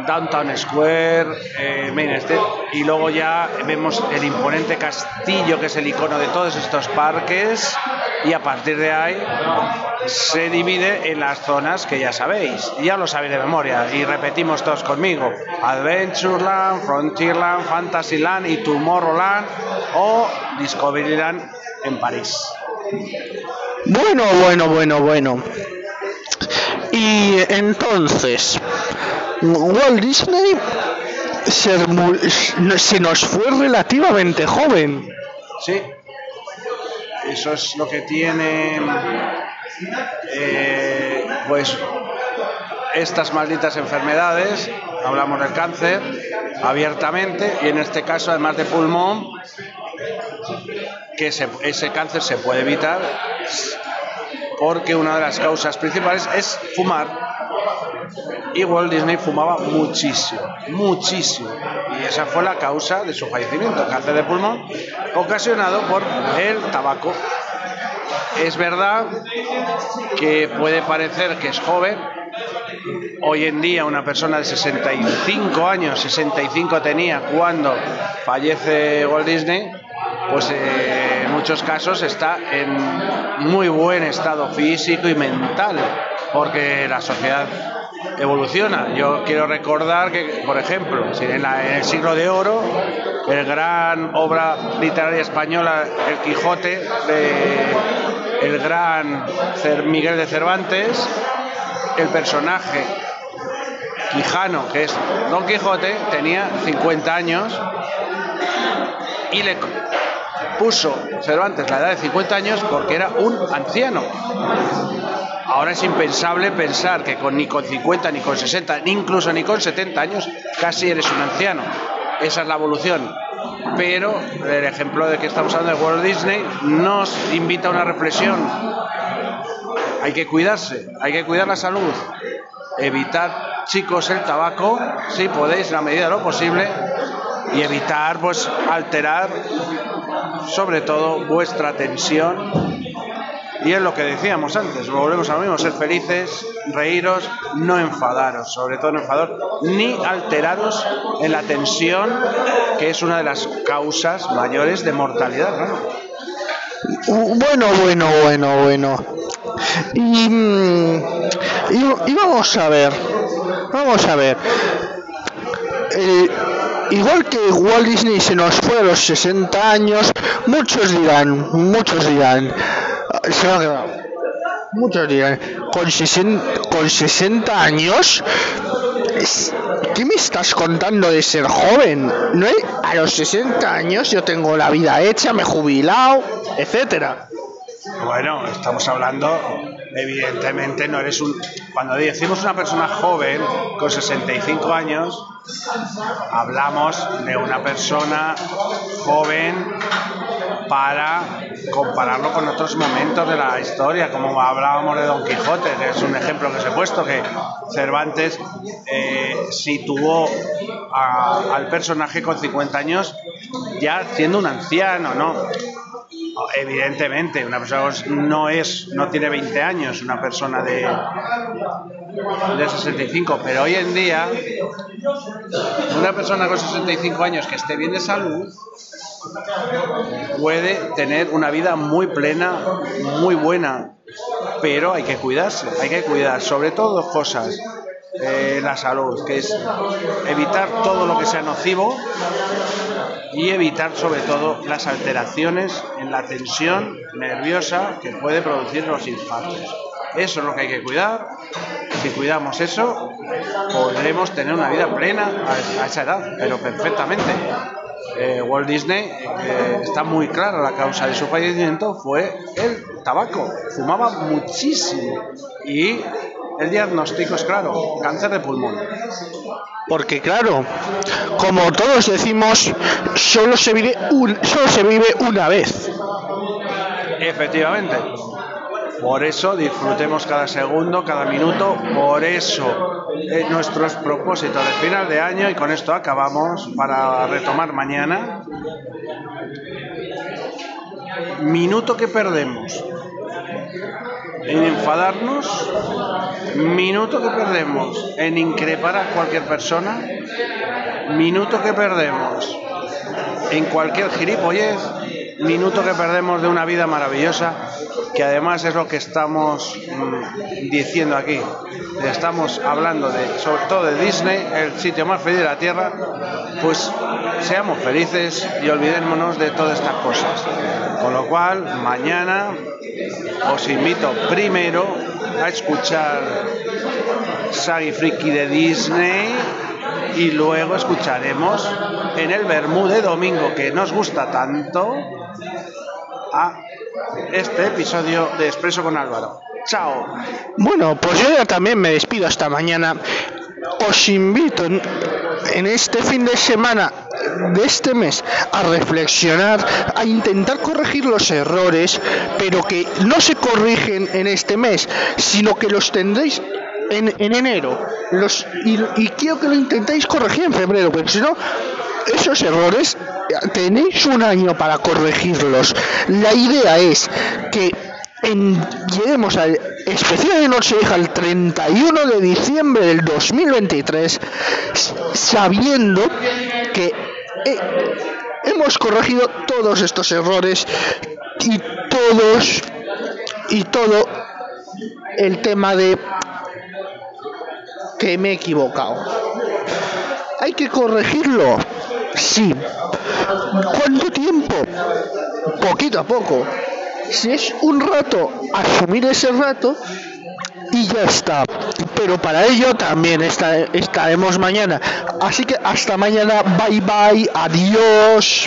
Downtown 0.05 0.55
Square, 0.55 1.27
eh, 1.57 1.91
Main 1.93 2.11
Street, 2.11 2.39
y 2.73 2.83
luego 2.83 3.09
ya 3.09 3.49
vemos 3.65 4.03
el 4.13 4.23
imponente 4.23 4.77
castillo 4.77 5.59
que 5.59 5.65
es 5.65 5.75
el 5.77 5.87
icono 5.87 6.19
de 6.19 6.27
todos 6.27 6.55
estos 6.55 6.87
parques, 6.89 7.75
y 8.25 8.33
a 8.33 8.41
partir 8.41 8.77
de 8.77 8.91
ahí 8.91 9.23
se 10.07 10.49
divide 10.49 11.11
en 11.11 11.19
las 11.19 11.39
zonas 11.39 11.85
que 11.85 11.99
ya 11.99 12.11
sabéis, 12.11 12.71
ya 12.81 12.97
lo 12.97 13.07
sabéis 13.07 13.31
de 13.33 13.39
memoria, 13.39 13.93
y 13.93 14.03
repetimos 14.03 14.63
todos 14.63 14.83
conmigo: 14.83 15.31
Adventureland, 15.61 16.83
Frontierland, 16.83 17.65
Fantasyland 17.65 18.47
y 18.47 18.57
Tomorrowland 18.57 19.47
o 19.95 20.27
Discoveryland 20.59 21.49
en 21.83 21.99
París. 21.99 22.35
Bueno, 23.85 24.23
bueno, 24.41 24.67
bueno, 24.67 24.99
bueno. 24.99 25.43
Y 26.91 27.37
entonces, 27.49 28.59
Walt 29.41 29.99
Disney 29.99 30.55
se, 31.45 32.99
nos 32.99 33.19
fue 33.25 33.51
relativamente 33.51 34.45
joven. 34.45 35.09
Sí, 35.65 35.81
eso 37.29 37.53
es 37.53 37.75
lo 37.75 37.87
que 37.87 38.01
tiene, 38.01 38.79
eh, 40.31 41.25
pues, 41.47 41.77
estas 42.93 43.33
malditas 43.33 43.77
enfermedades. 43.77 44.69
Hablamos 45.05 45.39
del 45.39 45.53
cáncer 45.53 46.01
abiertamente 46.63 47.59
y 47.61 47.67
en 47.67 47.77
este 47.77 48.03
caso, 48.03 48.31
además 48.31 48.57
de 48.57 48.65
pulmón, 48.65 49.29
que 51.17 51.27
ese 51.27 51.91
cáncer 51.91 52.21
se 52.21 52.37
puede 52.37 52.61
evitar 52.61 52.99
porque 54.57 54.95
una 54.95 55.15
de 55.15 55.21
las 55.21 55.39
causas 55.39 55.77
principales 55.77 56.27
es 56.35 56.59
fumar. 56.75 57.24
Y 58.53 58.63
Walt 58.63 58.91
Disney 58.91 59.17
fumaba 59.17 59.57
muchísimo, 59.57 60.41
muchísimo. 60.69 61.49
Y 61.99 62.05
esa 62.05 62.25
fue 62.25 62.43
la 62.43 62.55
causa 62.55 63.03
de 63.03 63.13
su 63.13 63.27
fallecimiento, 63.27 63.87
cáncer 63.87 64.13
de 64.13 64.23
pulmón, 64.23 64.65
ocasionado 65.15 65.81
por 65.83 66.01
el 66.39 66.59
tabaco. 66.71 67.13
Es 68.43 68.57
verdad 68.57 69.05
que 70.17 70.49
puede 70.49 70.81
parecer 70.81 71.37
que 71.37 71.49
es 71.49 71.59
joven. 71.59 71.97
Hoy 73.21 73.45
en 73.45 73.61
día 73.61 73.85
una 73.85 74.03
persona 74.03 74.37
de 74.37 74.45
65 74.45 75.67
años, 75.67 75.99
65 75.99 76.81
tenía 76.81 77.21
cuando 77.21 77.73
fallece 78.25 79.05
Walt 79.07 79.25
Disney, 79.25 79.71
pues 80.31 80.51
eh, 80.51 81.23
en 81.25 81.31
muchos 81.31 81.63
casos 81.63 82.01
está 82.03 82.37
en 82.51 82.77
muy 83.47 83.69
buen 83.69 84.03
estado 84.03 84.53
físico 84.53 85.07
y 85.07 85.15
mental, 85.15 85.77
porque 86.33 86.87
la 86.87 87.01
sociedad 87.01 87.74
evoluciona. 88.19 88.93
Yo 88.95 89.23
quiero 89.25 89.47
recordar 89.47 90.11
que, 90.11 90.43
por 90.45 90.57
ejemplo, 90.57 91.05
en, 91.19 91.45
el 91.45 91.83
siglo 91.83 92.15
de 92.15 92.29
oro, 92.29 92.61
el 93.27 93.45
gran 93.45 94.15
obra 94.15 94.57
literaria 94.79 95.21
española, 95.21 95.83
El 96.09 96.17
Quijote, 96.19 96.87
de 97.07 98.05
el 98.41 98.59
gran 98.59 99.25
Miguel 99.85 100.17
de 100.17 100.25
Cervantes, 100.27 101.09
el 101.97 102.07
personaje 102.09 102.83
Quijano, 104.11 104.67
que 104.71 104.83
es 104.83 104.95
Don 105.29 105.45
Quijote, 105.45 105.95
tenía 106.11 106.49
50 106.63 107.15
años 107.15 107.59
y 109.31 109.43
le 109.43 109.57
puso 110.59 110.95
Cervantes 111.21 111.69
la 111.69 111.79
edad 111.79 111.89
de 111.89 111.97
50 111.97 112.35
años 112.35 112.63
porque 112.69 112.95
era 112.95 113.09
un 113.09 113.37
anciano. 113.53 114.03
Ahora 115.45 115.71
es 115.71 115.83
impensable 115.83 116.51
pensar 116.51 117.03
que 117.03 117.17
con, 117.17 117.37
ni 117.37 117.45
con 117.45 117.63
50, 117.63 118.11
ni 118.11 118.19
con 118.19 118.35
60, 118.35 118.79
ni 118.79 118.91
incluso 118.91 119.31
ni 119.31 119.43
con 119.43 119.61
70 119.61 120.01
años 120.01 120.27
casi 120.59 120.89
eres 120.89 121.09
un 121.11 121.21
anciano. 121.21 121.61
Esa 122.19 122.41
es 122.41 122.47
la 122.47 122.55
evolución. 122.55 123.15
Pero 123.77 124.19
el 124.19 124.63
ejemplo 124.63 125.07
de 125.07 125.17
que 125.17 125.27
estamos 125.27 125.53
hablando 125.53 125.77
de 125.77 125.85
Walt 125.85 126.03
Disney 126.03 126.43
nos 126.63 127.15
invita 127.33 127.67
a 127.67 127.71
una 127.71 127.83
reflexión. 127.83 128.39
Hay 130.01 130.13
que 130.13 130.25
cuidarse, 130.25 130.87
hay 131.01 131.11
que 131.11 131.25
cuidar 131.25 131.47
la 131.47 131.55
salud, 131.55 131.93
evitar, 132.77 133.65
chicos, 133.65 134.09
el 134.09 134.23
tabaco, 134.23 134.79
si 135.09 135.27
podéis, 135.29 135.67
en 135.67 135.73
la 135.73 135.81
medida 135.81 136.05
de 136.05 136.09
lo 136.11 136.23
posible, 136.23 136.67
y 137.53 137.61
evitar 137.61 138.19
pues 138.19 138.49
alterar 138.71 139.29
sobre 140.47 140.81
todo 140.81 141.25
vuestra 141.25 141.73
tensión 141.73 142.64
y 143.65 143.73
es 143.73 143.81
lo 143.81 143.95
que 143.95 144.03
decíamos 144.03 144.55
antes, 144.55 144.89
volvemos 144.91 145.27
a 145.29 145.33
lo 145.33 145.39
mismo, 145.39 145.57
ser 145.57 145.71
felices, 145.71 146.45
reíros, 146.71 147.27
no 147.55 147.79
enfadaros, 147.79 148.53
sobre 148.53 148.77
todo 148.77 148.91
no 148.91 148.99
enfadaros, 148.99 149.39
ni 149.63 149.97
alteraros 150.05 150.85
en 151.21 151.31
la 151.31 151.41
tensión, 151.41 152.11
que 152.77 152.91
es 152.91 153.01
una 153.01 153.17
de 153.17 153.23
las 153.23 153.47
causas 153.65 154.29
mayores 154.31 154.85
de 154.85 154.91
mortalidad. 154.91 155.67
Bueno, 157.07 157.65
bueno, 157.81 158.07
bueno, 158.23 158.63
bueno. 158.63 159.05
Y, 159.95 160.29
mm, 160.29 161.03
vamos 162.15 162.57
a 162.57 162.69
ver, 162.69 162.93
vamos 163.73 164.05
a 164.05 164.15
ver. 164.15 164.37
Eh, 165.97 166.29
igual 166.91 167.25
que 167.25 167.39
Walt 167.51 167.87
Disney 167.87 168.19
se 168.19 168.35
nos 168.35 168.53
fue 168.55 168.79
a 168.79 168.83
los 168.83 168.99
60 168.99 169.71
años, 169.71 170.11
muchos 170.45 170.91
dirán, 170.91 171.49
muchos 171.51 172.05
dirán, 172.05 172.53
se 173.31 173.47
va 173.47 173.55
a 173.55 173.59
quedar. 173.59 174.05
Muchos 174.73 175.07
dirán, 175.07 175.39
con 175.71 175.89
60, 175.89 176.69
con 176.69 176.89
60 176.89 177.61
años, 177.61 178.23
¿qué 179.93 180.05
me 180.05 180.15
estás 180.15 180.53
contando 180.53 181.09
de 181.09 181.21
ser 181.21 181.45
joven? 181.45 182.11
¿No? 182.33 182.47
A 182.83 182.95
los 182.95 183.13
60 183.13 183.73
años 183.73 184.11
yo 184.11 184.23
tengo 184.23 184.57
la 184.57 184.69
vida 184.69 185.01
hecha, 185.01 185.31
me 185.31 185.43
he 185.43 185.45
jubilado, 185.45 186.23
etcétera. 186.57 187.29
Bueno, 188.03 188.45
estamos 188.47 188.87
hablando 188.87 189.39
evidentemente 189.95 190.87
no 190.87 190.99
eres 190.99 191.21
un... 191.21 191.33
Cuando 191.73 191.95
decimos 191.95 192.41
una 192.43 192.53
persona 192.53 192.87
joven 192.87 193.41
con 193.79 193.89
65 193.89 194.73
años, 194.73 195.27
hablamos 196.31 197.25
de 197.25 197.37
una 197.37 197.63
persona 197.63 198.35
joven 199.03 199.55
para 200.67 201.23
compararlo 201.71 202.33
con 202.33 202.47
otros 202.47 202.75
momentos 202.75 203.27
de 203.29 203.37
la 203.37 203.59
historia, 203.59 204.11
como 204.11 204.39
hablábamos 204.41 204.97
de 204.97 205.05
Don 205.05 205.23
Quijote, 205.23 205.69
que 205.77 205.89
es 205.89 206.01
un 206.01 206.15
ejemplo 206.15 206.51
que 206.51 206.59
se 206.59 206.67
he 206.67 206.71
puesto, 206.71 207.03
que 207.05 207.21
Cervantes 207.73 208.39
eh, 208.91 209.47
situó 209.51 210.27
al 210.91 211.67
personaje 211.69 212.21
con 212.21 212.37
50 212.37 212.77
años 212.77 213.15
ya 213.79 214.05
siendo 214.15 214.39
un 214.39 214.47
anciano, 214.47 215.13
¿no? 215.13 215.35
Evidentemente, 216.55 217.45
una 217.45 217.59
persona 217.59 217.93
no 218.07 218.49
es, 218.49 218.89
no 218.89 219.09
tiene 219.09 219.29
20 219.29 219.61
años, 219.61 220.01
una 220.01 220.19
persona 220.19 220.63
de, 220.63 220.87
de 222.57 222.69
65, 222.69 223.39
pero 223.43 223.63
hoy 223.63 223.75
en 223.75 223.93
día, 223.93 224.27
una 225.97 226.13
persona 226.13 226.47
con 226.47 226.57
65 226.57 227.23
años 227.23 227.47
que 227.47 227.55
esté 227.55 227.77
bien 227.77 227.91
de 227.91 227.99
salud 227.99 228.53
puede 230.39 230.75
tener 230.95 231.29
una 231.29 231.49
vida 231.51 231.75
muy 231.75 232.07
plena, 232.07 232.81
muy 233.21 233.35
buena, 233.35 233.95
pero 234.61 234.93
hay 234.93 235.03
que 235.03 235.15
cuidarse, 235.15 235.67
hay 235.81 235.89
que 235.89 236.03
cuidar, 236.03 236.41
sobre 236.41 236.71
todo 236.71 237.01
dos 237.01 237.13
cosas. 237.13 237.57
Eh, 238.21 238.61
la 238.63 238.77
salud, 238.77 239.25
que 239.25 239.39
es 239.39 239.53
evitar 240.29 240.69
todo 240.83 241.05
lo 241.05 241.19
que 241.19 241.25
sea 241.25 241.41
nocivo 241.41 241.97
y 243.33 243.49
evitar 243.49 243.95
sobre 243.95 244.21
todo 244.21 244.61
las 244.65 244.87
alteraciones 244.87 245.83
en 245.99 246.11
la 246.11 246.25
tensión 246.25 246.97
nerviosa 247.13 247.99
que 248.01 248.11
puede 248.11 248.41
producir 248.41 248.87
los 248.87 249.07
infartos. 249.07 249.61
Eso 250.15 250.39
es 250.39 250.45
lo 250.45 250.55
que 250.55 250.61
hay 250.61 250.67
que 250.67 250.83
cuidar. 250.83 251.27
Si 252.01 252.09
cuidamos 252.09 252.61
eso, 252.61 253.11
podremos 253.71 254.31
tener 254.31 254.53
una 254.53 254.69
vida 254.69 254.93
plena 254.95 255.45
a 255.81 255.85
esa 255.85 256.03
edad, 256.03 256.35
pero 256.37 256.57
perfectamente. 256.57 257.23
Eh, 258.17 258.41
Walt 258.41 258.67
Disney 258.67 259.03
eh, 259.03 259.79
está 259.81 260.03
muy 260.03 260.29
clara 260.29 260.61
la 260.61 260.71
causa 260.71 261.07
de 261.07 261.15
su 261.15 261.25
fallecimiento 261.27 261.95
fue 261.95 262.37
el 262.55 263.03
tabaco. 263.03 263.51
Fumaba 263.75 264.09
muchísimo 264.29 265.31
y 265.65 265.99
el 266.59 266.69
diagnóstico 266.69 267.35
es 267.35 267.43
claro, 267.43 267.73
cáncer 268.01 268.31
de 268.31 268.39
pulmón. 268.39 268.75
Porque 269.87 270.21
claro, 270.21 270.65
como 271.37 271.71
todos 271.71 272.09
decimos, 272.09 272.73
solo 273.15 273.55
se 273.55 273.73
vive, 273.73 273.95
solo 274.41 274.67
se 274.67 274.83
vive 274.83 275.05
una 275.19 275.47
vez. 275.47 275.91
Efectivamente. 277.19 277.95
Por 279.01 279.23
eso 279.23 279.55
disfrutemos 279.55 280.25
cada 280.25 280.47
segundo, 280.47 281.03
cada 281.03 281.25
minuto. 281.25 281.77
Por 281.93 282.23
eso 282.23 283.07
eh, 283.13 283.45
nuestros 283.49 283.93
propósitos 283.95 284.65
de 284.65 284.71
final 284.87 285.07
de 285.07 285.19
año, 285.19 285.49
y 285.49 285.53
con 285.53 285.69
esto 285.69 285.93
acabamos 285.93 286.69
para 286.75 287.27
retomar 287.27 287.73
mañana. 287.73 288.43
Minuto 291.41 291.95
que 291.95 292.07
perdemos 292.07 292.83
en 294.43 294.63
enfadarnos, 294.63 295.71
minuto 296.55 297.21
que 297.21 297.29
perdemos 297.29 298.13
en 298.17 298.37
increpar 298.37 298.97
a 298.97 299.09
cualquier 299.11 299.43
persona, 299.43 299.99
minuto 301.11 301.61
que 301.61 301.73
perdemos 301.73 302.57
en 303.51 303.65
cualquier 303.65 304.09
gilipollez, 304.11 304.79
minuto 305.39 305.83
que 305.83 305.93
perdemos 305.93 306.41
de 306.41 306.47
una 306.47 306.65
vida 306.65 306.87
maravillosa, 306.87 307.53
que 308.13 308.23
además 308.23 308.63
es 308.63 308.73
lo 308.73 308.87
que 308.87 308.97
estamos 308.97 309.77
mm, 309.77 310.69
diciendo 310.69 311.17
aquí. 311.17 311.39
Estamos 312.03 312.59
hablando 312.59 313.09
de, 313.09 313.39
sobre 313.39 313.63
todo 313.67 313.83
de 313.83 314.03
Disney, 314.03 314.47
el 314.53 314.79
sitio 314.79 315.05
más 315.05 315.21
feliz 315.21 315.39
de 315.39 315.45
la 315.45 315.57
Tierra, 315.57 315.91
pues 316.61 316.91
seamos 317.41 317.79
felices 317.79 318.47
y 318.63 318.69
olvidémonos 318.69 319.37
de 319.37 319.51
todas 319.51 319.79
estas 319.79 319.95
cosas. 319.95 320.45
Con 321.01 321.13
lo 321.13 321.27
cual, 321.27 321.63
mañana 321.83 322.51
os 323.53 323.69
invito 323.69 324.11
primero 324.29 324.85
a 325.41 325.49
escuchar 325.49 326.21
Sagi 327.51 327.91
Friki 327.91 328.29
de 328.29 328.47
Disney 328.47 329.29
y 330.15 330.31
luego 330.31 330.75
escucharemos 330.75 331.69
en 332.15 332.31
el 332.31 332.45
Bermú 332.45 332.87
de 332.87 333.01
domingo 333.01 333.53
que 333.55 333.71
nos 333.71 333.91
gusta 333.91 334.31
tanto 334.31 334.95
a 336.33 336.61
este 337.31 337.67
episodio 337.67 338.29
de 338.37 338.47
Expreso 338.47 338.83
con 338.83 338.97
Álvaro. 338.97 339.39
Chao. 339.65 340.07
Bueno, 340.57 340.95
pues 340.95 341.21
yo 341.21 341.29
ya 341.35 341.45
también 341.45 341.79
me 341.79 341.89
despido 341.89 342.27
hasta 342.27 342.49
mañana. 342.49 342.95
Os 343.87 344.09
invito 344.09 344.63
en 344.65 345.65
este 345.65 346.01
fin 346.03 346.23
de 346.23 346.37
semana 346.37 346.91
de 347.53 347.65
este 347.65 347.93
mes 347.93 348.23
a 348.51 348.63
reflexionar, 348.63 349.93
a 349.95 350.05
intentar 350.05 350.59
corregir 350.59 351.05
los 351.05 351.29
errores, 351.31 351.99
pero 352.37 352.63
que 352.63 352.87
no 353.05 353.19
se 353.21 353.35
corrigen 353.35 354.09
en 354.13 354.27
este 354.27 354.57
mes, 354.57 354.87
sino 355.17 355.55
que 355.55 355.67
los 355.67 355.91
tendréis 355.91 356.41
en, 356.89 357.13
enero. 357.19 357.79
Los, 358.11 358.45
y, 358.63 358.77
quiero 359.09 359.39
que 359.39 359.47
lo 359.47 359.55
intentéis 359.55 360.05
corregir 360.05 360.45
en 360.45 360.53
febrero, 360.53 360.91
porque 360.91 361.09
si 361.09 361.19
no, 361.19 361.35
esos 362.13 362.41
errores 362.41 362.97
tenéis 363.53 364.05
un 364.05 364.23
año 364.23 364.57
para 364.57 364.77
corregirlos. 364.77 365.75
La 366.07 366.33
idea 366.33 366.77
es 366.77 367.09
que 367.51 367.71
en, 368.23 368.59
lleguemos 368.91 369.37
al 369.37 369.59
especial 369.85 370.41
de 370.41 370.47
Nochevieja 370.47 370.95
el 370.95 371.09
31 371.09 372.05
de 372.07 372.21
diciembre 372.21 372.85
del 372.85 373.01
2023 373.05 374.19
sabiendo 375.13 376.01
que 376.73 377.14
hemos 378.43 378.77
corregido 378.77 379.29
todos 379.47 379.81
estos 379.81 380.11
errores 380.11 380.65
y 381.39 381.59
todos 381.89 382.61
y 383.49 383.63
todo 383.63 384.07
el 385.17 385.41
tema 385.41 385.75
de 385.75 385.97
que 387.99 388.17
me 388.17 388.29
he 388.29 388.33
equivocado. 388.33 389.03
Hay 390.39 390.53
que 390.53 390.69
corregirlo, 390.69 391.57
sí. 392.15 392.53
¿Cuánto 393.77 394.11
tiempo? 394.11 394.55
Poquito 395.61 395.99
a 395.99 396.03
poco. 396.03 396.45
Si 397.09 397.31
es 397.31 397.53
un 397.61 397.79
rato, 397.79 398.31
asumir 398.53 399.05
ese 399.05 399.31
rato 399.31 399.75
y 400.71 400.87
ya 400.87 401.03
está. 401.03 401.45
Pero 401.95 402.17
para 402.17 402.45
ello 402.45 402.73
también 402.73 403.21
estaremos 403.21 404.37
mañana. 404.39 404.79
Así 405.21 405.45
que 405.45 405.55
hasta 405.63 405.97
mañana. 405.97 406.43
Bye 406.43 406.81
bye. 406.81 407.29
Adiós. 407.33 408.43